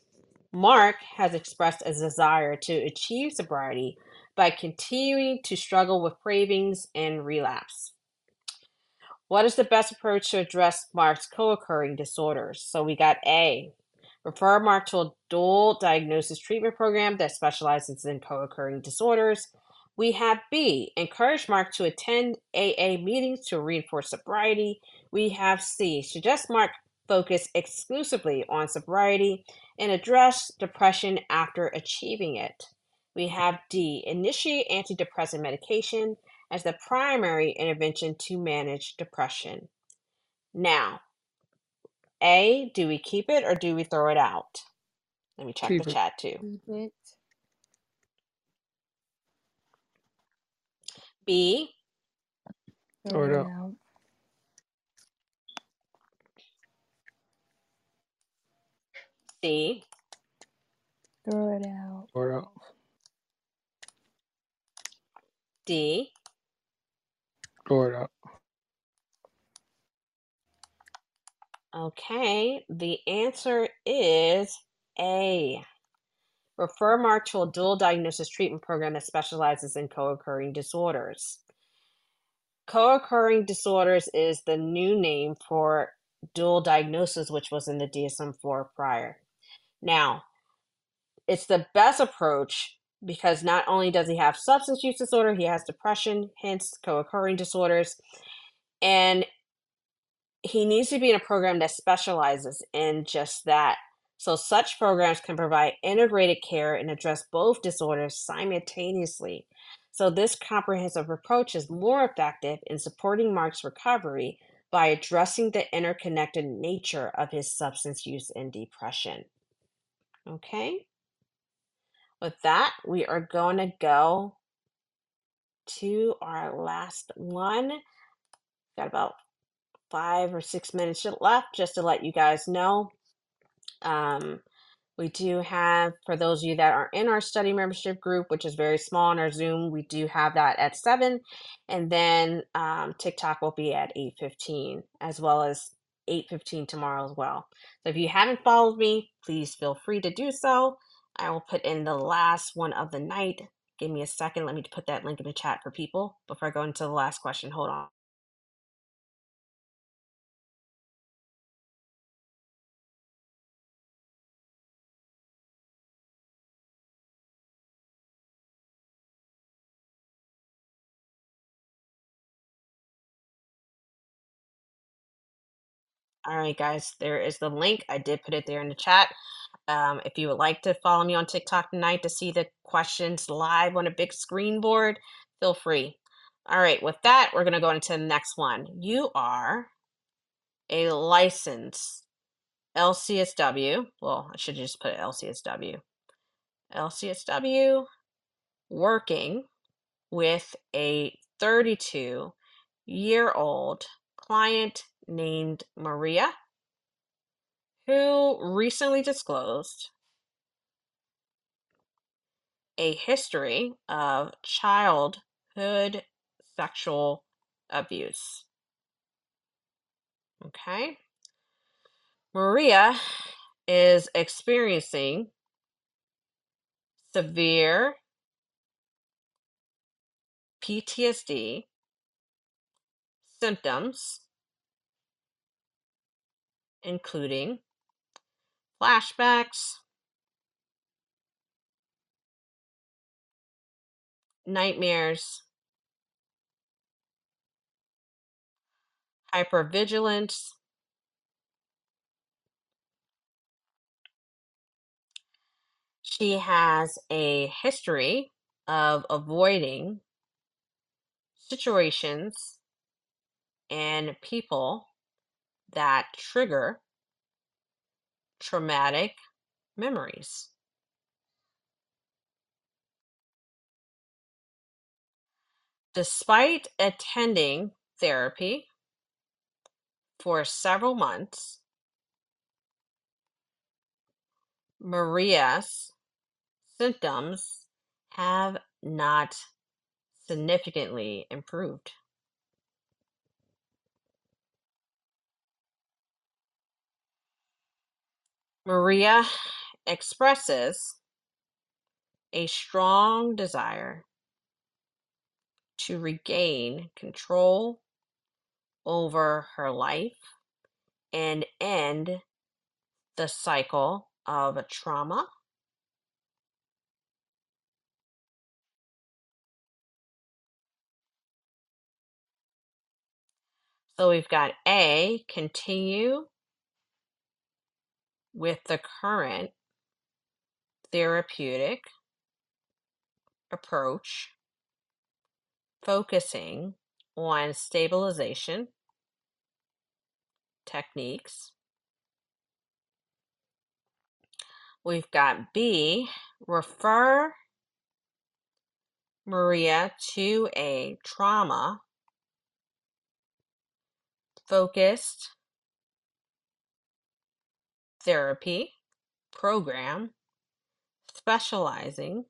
Mark 0.53 0.97
has 1.17 1.35
expressed 1.35 1.83
a 1.87 1.93
desire 1.93 2.57
to 2.57 2.75
achieve 2.75 3.33
sobriety, 3.33 3.97
by 4.37 4.51
continuing 4.51 5.41
to 5.45 5.57
struggle 5.57 6.03
with 6.03 6.21
cravings 6.23 6.89
and 6.95 7.25
relapse. 7.25 7.93
What 9.29 9.45
is 9.45 9.55
the 9.55 9.65
best 9.65 9.93
approach 9.93 10.31
to 10.31 10.39
address 10.39 10.89
Mark's 10.93 11.27
co 11.27 11.51
occurring 11.51 11.97
disorders? 11.97 12.63
So 12.63 12.83
we 12.83 12.95
got 12.95 13.17
A, 13.27 13.73
refer 14.25 14.61
Mark 14.61 14.87
to 14.87 14.99
a 14.99 15.11
dual 15.31 15.79
diagnosis 15.81 16.39
treatment 16.39 16.77
program 16.77 17.17
that 17.17 17.33
specializes 17.33 18.05
in 18.05 18.21
co 18.21 18.43
occurring 18.43 18.81
disorders. 18.81 19.49
We 19.97 20.13
have 20.13 20.41
B, 20.51 20.93
encourage 20.97 21.49
Mark 21.49 21.73
to 21.75 21.85
attend 21.85 22.37
AA 22.55 22.97
meetings 23.01 23.47
to 23.49 23.61
reinforce 23.61 24.11
sobriety. 24.11 24.81
We 25.11 25.31
have 25.31 25.63
C, 25.63 26.03
suggest 26.03 26.51
Mark 26.51 26.73
focus 27.07 27.49
exclusively 27.55 28.45
on 28.49 28.69
sobriety 28.69 29.45
and 29.79 29.93
address 29.93 30.51
depression 30.59 31.21
after 31.31 31.69
achieving 31.69 32.37
it. 32.37 32.65
We 33.17 33.29
have 33.29 33.61
D, 33.71 34.05
initiate 34.07 34.69
antidepressant 34.71 35.43
medication 35.43 36.17
as 36.51 36.65
the 36.65 36.77
primary 36.89 37.53
intervention 37.53 38.17
to 38.21 38.39
manage 38.39 38.97
depression. 38.97 39.69
Now, 40.55 41.01
A, 42.23 42.73
do 42.75 42.89
we 42.89 42.99
keep 42.99 43.31
it 43.31 43.45
or 43.45 43.55
do 43.55 43.75
we 43.77 43.85
throw 43.85 44.11
it 44.11 44.19
out? 44.19 44.63
Let 45.39 45.47
me 45.47 45.55
check 45.55 45.77
Keep 45.77 45.87
the 45.87 45.87
it. 45.89 45.99
chat 45.99 46.15
too. 46.19 46.39
Keep 46.41 46.63
it. 46.69 46.93
B, 51.27 51.71
Throw 53.09 53.25
it 53.25 53.33
out. 53.33 53.49
out. 53.49 53.75
C, 59.45 59.85
Throw 61.25 61.57
it 61.57 61.67
out. 61.67 62.09
Throw 62.15 62.29
it 62.31 62.35
out. 62.37 62.53
D, 65.67 66.11
out. 67.71 68.11
Okay, 71.75 72.65
the 72.69 72.99
answer 73.07 73.69
is 73.85 74.57
A. 74.99 75.65
Refer 76.57 76.99
Mark 76.99 77.27
to 77.27 77.43
a 77.43 77.51
dual 77.51 77.77
diagnosis 77.77 78.29
treatment 78.29 78.63
program 78.63 78.93
that 78.93 79.05
specializes 79.05 79.75
in 79.75 79.89
co 79.89 80.09
occurring 80.11 80.53
disorders. 80.53 81.39
Co 82.67 82.95
occurring 82.95 83.45
disorders 83.45 84.09
is 84.15 84.43
the 84.43 84.57
new 84.57 84.99
name 84.99 85.35
for 85.49 85.91
dual 86.33 86.61
diagnosis, 86.61 87.31
which 87.31 87.51
was 87.51 87.67
in 87.67 87.79
the 87.79 87.89
DSM 87.89 88.39
4 88.41 88.71
prior. 88.77 89.19
Now, 89.83 90.25
it's 91.27 91.47
the 91.47 91.67
best 91.75 92.01
approach 92.01 92.79
because 93.05 93.43
not 93.43 93.65
only 93.67 93.91
does 93.91 94.09
he 94.09 94.17
have 94.17 94.37
substance 94.37 94.83
use 94.83 94.97
disorder, 94.97 95.35
he 95.35 95.45
has 95.45 95.65
depression, 95.65 96.31
hence 96.41 96.73
co 96.85 96.99
occurring 96.99 97.37
disorders. 97.37 97.97
And 98.81 99.25
he 100.43 100.65
needs 100.67 100.91
to 100.91 100.99
be 100.99 101.11
in 101.11 101.17
a 101.17 101.21
program 101.21 101.59
that 101.61 101.71
specializes 101.71 102.63
in 102.73 103.05
just 103.05 103.47
that. 103.47 103.77
So, 104.17 104.37
such 104.37 104.79
programs 104.79 105.21
can 105.21 105.37
provide 105.37 105.75
integrated 105.83 106.39
care 106.49 106.75
and 106.75 106.91
address 106.91 107.25
both 107.31 107.63
disorders 107.63 108.17
simultaneously. 108.17 109.47
So, 109.91 110.11
this 110.11 110.37
comprehensive 110.37 111.11
approach 111.11 111.55
is 111.55 111.71
more 111.71 112.05
effective 112.05 112.59
in 112.67 112.79
supporting 112.79 113.35
Mark's 113.35 113.65
recovery 113.65 114.39
by 114.71 114.87
addressing 114.87 115.51
the 115.51 115.65
interconnected 115.77 116.45
nature 116.45 117.09
of 117.15 117.31
his 117.31 117.53
substance 117.53 118.07
use 118.07 118.31
and 118.35 118.53
depression. 118.53 119.25
Okay, 120.27 120.87
with 122.25 122.41
that, 122.43 122.73
we 122.87 123.05
are 123.05 123.21
going 123.21 123.59
to 123.59 123.71
go 123.81 124.35
to 125.81 126.15
our 126.23 126.57
last 126.57 127.13
one. 127.17 127.71
Got 128.79 128.87
about 128.87 129.13
five 129.91 130.35
or 130.35 130.41
six 130.41 130.73
minutes 130.73 131.07
left 131.21 131.49
just 131.55 131.75
to 131.75 131.83
let 131.83 132.03
you 132.03 132.13
guys 132.13 132.49
know. 132.49 132.89
Um, 133.83 134.41
we 134.97 135.09
do 135.09 135.41
have, 135.41 135.93
for 136.07 136.17
those 136.17 136.43
of 136.43 136.49
you 136.49 136.57
that 136.57 136.73
are 136.73 136.89
in 136.95 137.09
our 137.09 137.21
study 137.21 137.53
membership 137.53 138.01
group, 138.01 138.27
which 138.31 138.47
is 138.47 138.55
very 138.55 138.79
small 138.79 139.11
on 139.11 139.19
our 139.19 139.31
Zoom, 139.31 139.71
we 139.71 139.83
do 139.83 140.07
have 140.07 140.35
that 140.35 140.59
at 140.59 140.77
seven, 140.77 141.21
and 141.69 141.91
then 141.91 142.43
um, 142.55 142.95
TikTok 142.99 143.43
will 143.43 143.55
be 143.57 143.75
at 143.75 143.93
eight 143.97 144.15
fifteen, 144.19 144.83
as 145.01 145.21
well 145.21 145.43
as 145.43 145.73
eight 146.09 146.27
fifteen 146.31 146.67
tomorrow 146.67 147.05
as 147.05 147.13
well. 147.17 147.47
So 147.83 147.91
if 147.91 147.97
you 147.97 148.09
haven't 148.09 148.45
followed 148.45 148.79
me, 148.79 149.11
please 149.27 149.55
feel 149.55 149.75
free 149.75 150.01
to 150.01 150.11
do 150.11 150.31
so. 150.33 150.79
I 151.19 151.31
will 151.31 151.41
put 151.43 151.63
in 151.63 151.85
the 151.85 151.95
last 151.97 152.53
one 152.57 152.73
of 152.75 152.91
the 152.93 153.01
night. 153.01 153.43
Give 153.79 153.91
me 153.91 154.03
a 154.03 154.07
second. 154.09 154.47
Let 154.47 154.55
me 154.57 154.65
put 154.71 154.87
that 154.87 155.05
link 155.05 155.21
in 155.21 155.27
the 155.27 155.33
chat 155.35 155.61
for 155.63 155.71
people 155.73 156.19
before 156.29 156.49
I 156.49 156.53
go 156.53 156.63
into 156.65 156.85
the 156.85 156.91
last 156.91 157.21
question. 157.21 157.53
Hold 157.53 157.71
on. 157.71 157.89
All 176.27 176.39
right, 176.39 176.57
guys, 176.57 176.95
there 177.01 177.21
is 177.21 177.39
the 177.39 177.51
link. 177.51 177.85
I 177.89 177.99
did 177.99 178.23
put 178.23 178.35
it 178.35 178.45
there 178.47 178.63
in 178.63 178.69
the 178.69 178.77
chat. 178.77 179.09
Um, 179.67 180.01
if 180.05 180.19
you 180.19 180.29
would 180.29 180.39
like 180.39 180.63
to 180.63 180.75
follow 180.83 181.05
me 181.05 181.15
on 181.15 181.27
TikTok 181.27 181.71
tonight 181.71 182.03
to 182.03 182.11
see 182.11 182.31
the 182.31 182.47
questions 182.65 183.31
live 183.31 183.77
on 183.77 183.87
a 183.87 183.91
big 183.91 184.13
screen 184.13 184.61
board, 184.61 184.99
feel 185.41 185.55
free. 185.55 185.97
All 186.47 186.61
right, 186.61 186.83
with 186.83 186.97
that, 187.03 187.31
we're 187.35 187.45
going 187.45 187.55
to 187.55 187.61
go 187.61 187.71
into 187.71 187.93
the 187.93 187.99
next 187.99 188.37
one. 188.37 188.67
You 188.79 189.11
are 189.15 189.69
a 190.69 190.91
licensed 190.91 192.05
LCSW. 192.77 193.87
Well, 194.03 194.31
I 194.33 194.37
should 194.37 194.57
just 194.57 194.81
put 194.81 194.97
LCSW. 194.97 195.79
LCSW 196.75 197.85
working 198.69 199.45
with 200.11 200.55
a 200.75 201.17
32 201.41 202.33
year 202.87 203.33
old 203.33 203.85
client 204.17 204.83
named 205.09 205.63
Maria 205.77 206.31
who 207.87 208.39
recently 208.55 209.03
disclosed 209.03 209.91
a 212.79 212.95
history 212.95 213.73
of 213.89 214.33
childhood 214.43 216.03
sexual 216.57 217.25
abuse. 217.71 218.45
Okay. 220.47 220.99
Maria 222.35 222.95
is 223.69 224.09
experiencing 224.15 225.29
severe 227.13 227.95
PTSD 230.63 231.65
symptoms, 233.41 234.21
including 236.83 237.59
flashbacks, 238.85 239.77
nightmares, 244.47 245.43
hypervigilance, 249.35 250.51
she 256.03 256.33
has 256.33 256.99
a 257.11 257.51
history 257.63 258.33
of 258.69 259.07
avoiding 259.09 260.01
situations 261.39 262.59
and 263.71 264.15
people 264.21 264.89
that 265.73 266.07
trigger 266.17 266.81
traumatic 268.45 269.13
memories. 269.75 270.51
Despite 275.95 276.69
attending 276.79 277.71
therapy 277.99 278.67
for 280.19 280.45
several 280.45 280.95
months, 280.95 281.61
Maria's 284.79 285.93
symptoms 286.77 287.67
have 288.11 288.59
not 288.83 289.37
significantly 290.27 291.27
improved. 291.31 291.93
Maria 298.67 299.23
expresses 299.87 300.97
a 302.33 302.47
strong 302.47 303.37
desire 303.37 304.05
to 305.77 305.99
regain 305.99 306.89
control 306.97 307.81
over 308.87 309.47
her 309.57 309.71
life 309.71 310.13
and 311.13 311.45
end 311.61 312.21
the 313.17 313.29
cycle 313.29 314.09
of 314.27 314.59
trauma. 314.71 315.27
So 323.99 324.11
we've 324.11 324.29
got 324.29 324.53
A, 324.67 325.23
continue 325.29 326.27
with 328.35 328.65
the 328.65 328.79
current 329.01 329.51
therapeutic 330.91 331.85
approach, 333.51 334.31
focusing 335.83 336.75
on 337.17 337.55
stabilization 337.55 338.69
techniques. 340.67 341.53
We've 344.83 345.11
got 345.11 345.55
B, 345.55 346.09
refer 346.47 347.33
Maria 349.25 349.93
to 350.15 350.49
a 350.57 350.99
trauma 351.03 351.81
focused 354.47 355.31
therapy 358.05 358.75
program 359.33 360.11
specializing 361.15 362.25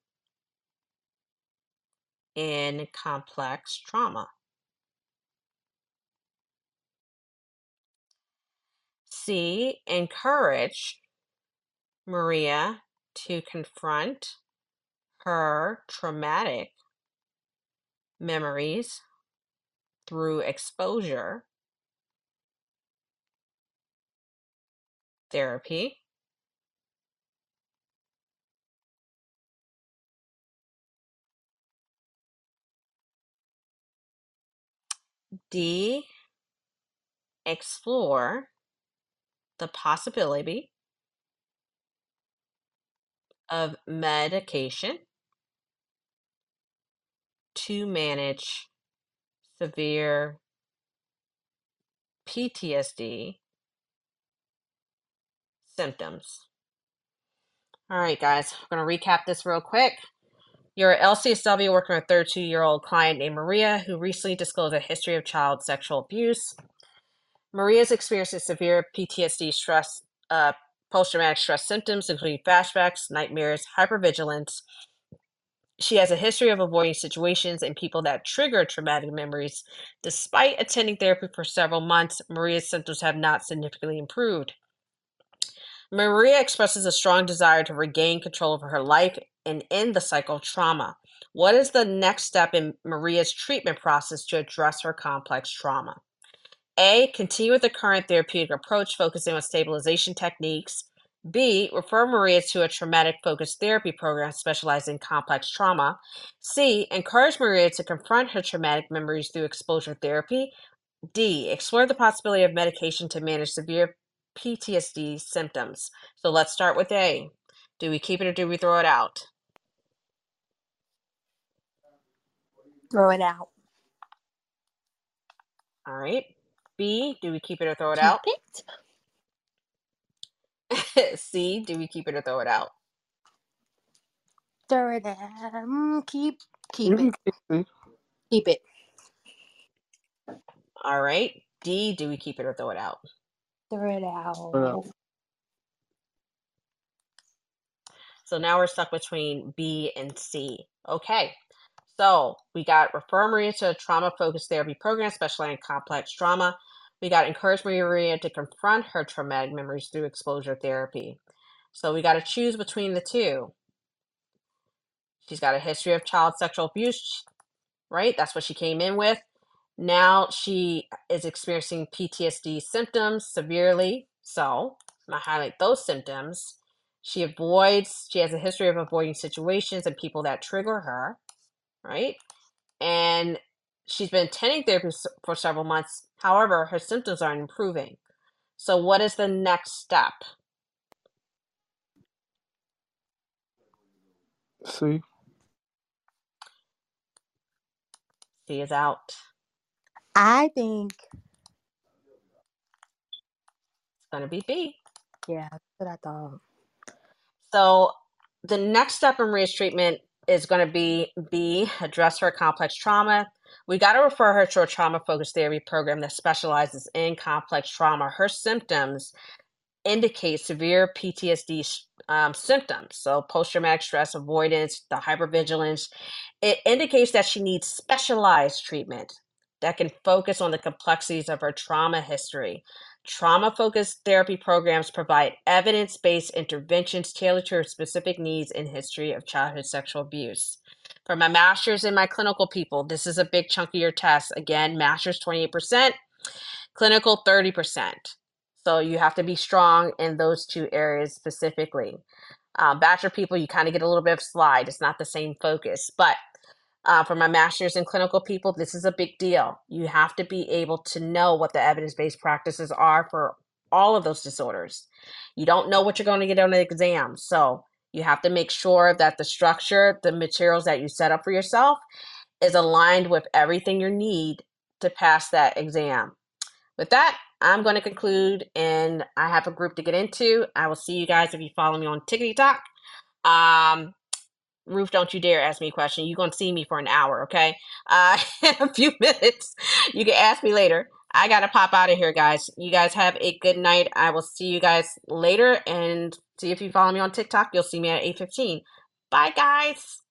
in 2.34 2.86
complex 2.92 3.78
trauma. 3.78 4.28
C, 9.10 9.80
encourage 9.86 11.00
Maria 12.06 12.82
to 13.26 13.40
confront 13.50 14.36
her 15.24 15.82
traumatic 15.88 16.72
memories 18.20 19.00
through 20.06 20.40
exposure 20.40 21.44
therapy. 25.34 25.98
D, 35.50 36.04
explore 37.44 38.44
the 39.58 39.68
possibility 39.68 40.70
of 43.50 43.74
medication 43.86 44.98
to 47.54 47.86
manage 47.86 48.68
severe 49.60 50.38
PTSD 52.28 53.38
symptoms. 55.76 56.40
All 57.90 57.98
right, 57.98 58.18
guys, 58.18 58.54
I'm 58.70 58.78
going 58.78 58.98
to 59.00 59.06
recap 59.06 59.20
this 59.26 59.44
real 59.44 59.60
quick. 59.60 59.98
You're 60.76 60.96
LCSW 60.96 61.70
working 61.70 61.94
with 61.94 62.04
a 62.04 62.06
32 62.08 62.40
year 62.40 62.62
old 62.62 62.82
client 62.82 63.18
named 63.18 63.36
Maria 63.36 63.84
who 63.86 63.96
recently 63.96 64.34
disclosed 64.34 64.74
a 64.74 64.80
history 64.80 65.14
of 65.14 65.24
child 65.24 65.62
sexual 65.62 66.00
abuse. 66.00 66.56
Maria's 67.52 67.92
experienced 67.92 68.40
severe 68.40 68.86
PTSD 68.96 69.54
stress, 69.54 70.02
uh, 70.30 70.52
post 70.90 71.12
traumatic 71.12 71.38
stress 71.38 71.66
symptoms, 71.66 72.10
including 72.10 72.40
flashbacks, 72.44 73.10
nightmares, 73.10 73.66
hypervigilance. 73.78 74.62
She 75.78 75.96
has 75.96 76.10
a 76.10 76.16
history 76.16 76.48
of 76.48 76.58
avoiding 76.58 76.94
situations 76.94 77.62
and 77.62 77.76
people 77.76 78.02
that 78.02 78.24
trigger 78.24 78.64
traumatic 78.64 79.12
memories. 79.12 79.62
Despite 80.02 80.60
attending 80.60 80.96
therapy 80.96 81.28
for 81.32 81.44
several 81.44 81.80
months, 81.80 82.20
Maria's 82.28 82.68
symptoms 82.68 83.00
have 83.00 83.16
not 83.16 83.44
significantly 83.44 83.98
improved. 83.98 84.54
Maria 85.94 86.40
expresses 86.40 86.86
a 86.86 86.92
strong 86.92 87.24
desire 87.24 87.62
to 87.62 87.72
regain 87.72 88.20
control 88.20 88.52
over 88.52 88.68
her 88.68 88.82
life 88.82 89.16
and 89.46 89.62
end 89.70 89.94
the 89.94 90.00
cycle 90.00 90.34
of 90.34 90.42
trauma. 90.42 90.96
What 91.34 91.54
is 91.54 91.70
the 91.70 91.84
next 91.84 92.24
step 92.24 92.52
in 92.52 92.74
Maria's 92.84 93.32
treatment 93.32 93.78
process 93.78 94.24
to 94.26 94.38
address 94.38 94.82
her 94.82 94.92
complex 94.92 95.50
trauma? 95.52 95.94
A. 96.80 97.12
Continue 97.14 97.52
with 97.52 97.62
the 97.62 97.70
current 97.70 98.08
therapeutic 98.08 98.50
approach, 98.52 98.96
focusing 98.96 99.34
on 99.34 99.42
stabilization 99.42 100.14
techniques. 100.14 100.82
B. 101.30 101.70
Refer 101.72 102.08
Maria 102.08 102.42
to 102.50 102.62
a 102.62 102.68
traumatic 102.68 103.14
focused 103.22 103.60
therapy 103.60 103.92
program 103.92 104.32
specializing 104.32 104.94
in 104.94 104.98
complex 104.98 105.48
trauma. 105.48 106.00
C. 106.40 106.88
Encourage 106.90 107.38
Maria 107.38 107.70
to 107.70 107.84
confront 107.84 108.32
her 108.32 108.42
traumatic 108.42 108.90
memories 108.90 109.30
through 109.32 109.44
exposure 109.44 109.96
therapy. 110.02 110.50
D. 111.12 111.50
Explore 111.50 111.86
the 111.86 111.94
possibility 111.94 112.42
of 112.42 112.52
medication 112.52 113.08
to 113.10 113.20
manage 113.20 113.50
severe 113.50 113.94
PTSD 114.38 115.20
symptoms. 115.20 115.90
So 116.16 116.30
let's 116.30 116.52
start 116.52 116.76
with 116.76 116.92
A. 116.92 117.30
Do 117.80 117.90
we 117.90 117.98
keep 118.00 118.20
it 118.20 118.28
or 118.28 118.32
do 118.32 118.48
we 118.48 118.56
throw 118.58 118.78
it 118.78 118.86
out? 118.86 119.26
Throw 122.92 123.10
it 123.10 123.20
out. 123.22 123.48
All 125.86 125.96
right. 125.96 126.24
B, 126.78 127.18
do 127.22 127.32
we 127.32 127.40
keep 127.40 127.60
it 127.62 127.68
or 127.68 127.74
throw 127.74 127.92
it 127.92 127.98
Keep 127.98 128.00
out? 128.00 128.20
it. 128.26 128.62
C, 131.20 131.64
do 131.66 131.78
we 131.78 131.88
keep 131.88 132.08
it 132.08 132.14
or 132.16 132.22
throw 132.22 132.40
it 132.40 132.48
out? 132.48 132.70
Throw 134.68 134.96
it 134.96 135.06
out. 135.06 136.06
Keep 136.08 136.40
keep 136.74 136.94
You 136.94 136.98
can 136.98 137.10
it. 137.10 137.14
keep 137.26 137.34
it. 137.50 137.66
Keep 138.30 138.48
it. 138.48 138.60
All 140.84 141.02
right. 141.02 141.42
D, 141.64 141.94
do 141.96 142.08
we 142.08 142.16
keep 142.18 142.40
it 142.40 142.46
or 142.46 142.54
throw 142.54 142.70
it 142.70 142.78
out? 142.78 142.98
Throw 143.74 143.96
it 143.96 144.04
out. 144.04 144.84
So 148.24 148.38
now 148.38 148.58
we're 148.58 148.66
stuck 148.66 148.90
between 148.90 149.52
B 149.56 149.92
and 149.96 150.18
C. 150.18 150.66
Okay. 150.88 151.32
So 151.98 152.36
we 152.54 152.64
got 152.64 152.94
refer 152.94 153.28
Maria 153.28 153.52
to 153.54 153.70
a 153.70 153.74
trauma 153.74 154.12
focused 154.18 154.48
therapy 154.48 154.76
program 154.80 155.10
specializing 155.10 155.52
in 155.52 155.58
complex 155.64 156.12
trauma. 156.12 156.56
We 157.02 157.08
got 157.10 157.26
encourage 157.26 157.64
Maria 157.64 158.18
to 158.18 158.30
confront 158.30 158.86
her 158.86 159.04
traumatic 159.04 159.52
memories 159.54 159.88
through 159.92 160.04
exposure 160.04 160.58
therapy. 160.60 161.18
So 161.72 161.92
we 161.92 162.02
got 162.02 162.14
to 162.14 162.22
choose 162.22 162.56
between 162.56 162.94
the 162.94 163.02
two. 163.02 163.52
She's 165.28 165.40
got 165.40 165.54
a 165.54 165.58
history 165.58 165.92
of 165.92 166.04
child 166.04 166.34
sexual 166.38 166.66
abuse, 166.66 167.24
right? 167.90 168.14
That's 168.16 168.34
what 168.34 168.44
she 168.44 168.54
came 168.54 168.80
in 168.80 168.96
with. 168.96 169.18
Now 169.76 170.28
she 170.30 170.88
is 171.10 171.24
experiencing 171.24 171.88
PTSD 171.92 172.62
symptoms 172.62 173.26
severely. 173.26 174.08
So 174.22 174.76
I'm 175.08 175.12
going 175.12 175.20
to 175.22 175.30
highlight 175.30 175.58
those 175.58 175.84
symptoms. 175.84 176.56
She 177.02 177.22
avoids, 177.22 178.08
she 178.10 178.20
has 178.20 178.32
a 178.32 178.38
history 178.38 178.68
of 178.68 178.76
avoiding 178.76 179.14
situations 179.14 179.86
and 179.86 179.96
people 179.96 180.22
that 180.24 180.42
trigger 180.42 180.80
her, 180.80 181.18
right? 181.84 182.16
And 182.80 183.38
she's 183.86 184.10
been 184.10 184.26
attending 184.26 184.64
therapy 184.64 184.88
for 185.24 185.34
several 185.36 185.64
months. 185.64 186.04
However, 186.18 186.66
her 186.66 186.80
symptoms 186.80 187.22
aren't 187.22 187.42
improving. 187.42 187.98
So, 188.56 188.76
what 188.78 189.00
is 189.02 189.16
the 189.16 189.28
next 189.28 189.72
step? 189.80 190.14
See, 194.66 195.02
C 198.48 198.60
is 198.62 198.72
out. 198.72 199.16
I 200.16 200.50
think 200.54 200.92
It's 203.98 204.12
going 204.12 204.22
to 204.24 204.28
be 204.28 204.44
B. 204.46 204.76
yeah, 205.28 205.48
that's 205.52 205.64
what 205.78 205.88
I 205.90 205.96
thought. 206.02 206.40
So 207.52 207.92
the 208.44 208.58
next 208.58 208.94
step 208.96 209.20
in 209.20 209.26
Maria's 209.28 209.54
treatment 209.54 210.00
is 210.28 210.46
going 210.46 210.66
to 210.66 210.72
be 210.72 211.12
B, 211.30 211.68
address 211.80 212.18
her 212.20 212.30
complex 212.30 212.74
trauma. 212.74 213.28
We 213.66 213.78
got 213.78 213.94
to 213.94 214.00
refer 214.00 214.32
her 214.34 214.46
to 214.46 214.62
a 214.62 214.66
trauma 214.66 215.00
focused 215.06 215.34
therapy 215.34 215.62
program 215.66 216.00
that 216.00 216.12
specializes 216.12 216.88
in 216.94 217.16
complex 217.16 217.70
trauma. 217.70 218.10
Her 218.10 218.28
symptoms 218.28 219.12
indicate 219.84 220.40
severe 220.40 220.90
PTSD 220.96 221.60
um, 222.08 222.34
symptoms. 222.34 222.90
So 222.96 223.22
post 223.22 223.52
traumatic 223.52 223.82
stress 223.82 224.14
avoidance, 224.14 224.86
the 224.90 224.96
hypervigilance. 224.96 225.90
It 226.42 226.58
indicates 226.66 227.12
that 227.12 227.26
she 227.26 227.42
needs 227.42 227.66
specialized 227.68 228.64
treatment 228.64 229.14
that 229.64 229.78
can 229.78 229.90
focus 230.04 230.42
on 230.42 230.50
the 230.50 230.58
complexities 230.58 231.30
of 231.30 231.42
our 231.42 231.50
trauma 231.50 232.02
history. 232.02 232.62
Trauma 233.06 233.50
focused 233.50 234.04
therapy 234.04 234.36
programs 234.36 234.90
provide 234.90 235.38
evidence 235.46 235.96
based 235.96 236.34
interventions 236.34 237.14
tailored 237.14 237.46
to 237.46 237.64
specific 237.64 238.18
needs 238.18 238.50
and 238.50 238.68
history 238.68 239.12
of 239.12 239.24
childhood 239.24 239.64
sexual 239.64 240.02
abuse. 240.02 240.58
For 241.06 241.16
my 241.16 241.28
masters 241.28 241.82
and 241.82 241.96
my 241.96 242.06
clinical 242.06 242.46
people, 242.46 242.84
this 242.84 243.06
is 243.06 243.16
a 243.16 243.24
big 243.24 243.48
chunk 243.48 243.70
of 243.70 243.80
your 243.80 243.90
test. 243.90 244.34
Again, 244.36 244.76
masters 244.76 245.18
28%, 245.18 245.92
clinical 246.74 247.22
30%. 247.26 247.94
So 248.66 248.80
you 248.80 248.98
have 248.98 249.14
to 249.14 249.22
be 249.22 249.34
strong 249.34 249.92
in 249.98 250.18
those 250.18 250.44
two 250.44 250.68
areas 250.72 251.14
specifically. 251.14 251.96
Uh, 252.58 252.74
bachelor 252.74 253.08
people, 253.08 253.38
you 253.38 253.46
kind 253.46 253.66
of 253.66 253.72
get 253.72 253.80
a 253.80 253.88
little 253.88 254.04
bit 254.04 254.12
of 254.12 254.22
slide. 254.22 254.68
It's 254.68 254.82
not 254.82 254.98
the 254.98 255.06
same 255.06 255.36
focus. 255.40 255.90
But 255.96 256.16
uh, 256.84 257.04
for 257.04 257.14
my 257.14 257.28
master's 257.28 257.76
in 257.76 257.84
clinical 257.84 258.20
people, 258.20 258.52
this 258.52 258.74
is 258.74 258.84
a 258.84 258.92
big 258.92 259.16
deal. 259.18 259.60
You 259.68 259.86
have 259.86 260.14
to 260.16 260.24
be 260.24 260.48
able 260.50 260.78
to 260.78 261.00
know 261.00 261.34
what 261.34 261.52
the 261.52 261.60
evidence 261.60 261.94
based 261.94 262.20
practices 262.20 262.70
are 262.70 263.08
for 263.10 263.36
all 263.72 263.96
of 263.96 264.04
those 264.04 264.22
disorders. 264.22 264.86
You 265.36 265.46
don't 265.46 265.70
know 265.70 265.82
what 265.82 265.98
you're 265.98 266.04
going 266.04 266.20
to 266.20 266.26
get 266.26 266.38
on 266.38 266.50
the 266.50 266.60
exam. 266.60 267.16
So 267.16 267.64
you 267.92 268.02
have 268.02 268.22
to 268.22 268.30
make 268.30 268.50
sure 268.50 268.94
that 268.94 269.18
the 269.18 269.24
structure, 269.24 269.98
the 270.02 270.12
materials 270.12 270.64
that 270.64 270.80
you 270.80 270.88
set 270.88 271.12
up 271.12 271.24
for 271.24 271.32
yourself 271.32 271.78
is 272.40 272.54
aligned 272.54 273.08
with 273.08 273.26
everything 273.32 273.80
you 273.80 273.90
need 273.90 274.42
to 274.80 274.90
pass 274.90 275.30
that 275.30 275.56
exam. 275.56 276.12
With 276.76 276.90
that, 276.90 277.16
I'm 277.40 277.62
going 277.62 277.76
to 277.76 277.80
conclude 277.80 278.44
and 278.54 279.04
I 279.16 279.28
have 279.28 279.46
a 279.46 279.52
group 279.52 279.76
to 279.76 279.82
get 279.82 279.94
into. 279.94 280.46
I 280.54 280.66
will 280.66 280.76
see 280.76 280.98
you 280.98 281.06
guys 281.06 281.34
if 281.34 281.40
you 281.40 281.50
follow 281.54 281.78
me 281.78 281.86
on 281.86 282.02
TikTok. 282.06 282.62
Um, 283.24 283.94
Ruth, 284.66 284.90
don't 284.90 285.12
you 285.12 285.20
dare 285.20 285.42
ask 285.42 285.60
me 285.60 285.68
a 285.68 285.72
question. 285.72 286.06
You're 286.06 286.16
going 286.16 286.30
to 286.30 286.36
see 286.36 286.52
me 286.52 286.64
for 286.64 286.78
an 286.78 286.88
hour, 286.88 287.24
okay? 287.24 287.56
Uh, 287.88 288.18
a 288.60 288.72
few 288.72 288.92
minutes. 289.00 289.54
You 289.92 290.04
can 290.04 290.14
ask 290.14 290.42
me 290.42 290.52
later. 290.54 290.88
I 291.12 291.28
got 291.28 291.40
to 291.40 291.48
pop 291.48 291.72
out 291.72 291.90
of 291.90 291.96
here, 291.98 292.12
guys. 292.12 292.50
You 292.56 292.70
guys 292.70 292.94
have 292.94 293.16
a 293.20 293.38
good 293.38 293.56
night. 293.56 293.88
I 293.94 294.10
will 294.10 294.22
see 294.22 294.46
you 294.46 294.60
guys 294.60 294.88
later 295.06 295.60
and 295.66 296.16
see 296.40 296.50
if 296.50 296.60
you 296.60 296.70
follow 296.72 296.92
me 296.92 297.00
on 297.00 297.12
TikTok. 297.12 297.50
You'll 297.52 297.62
see 297.62 297.80
me 297.80 297.90
at 297.90 298.02
8.15. 298.02 298.62
Bye, 299.10 299.32
guys. 299.36 300.03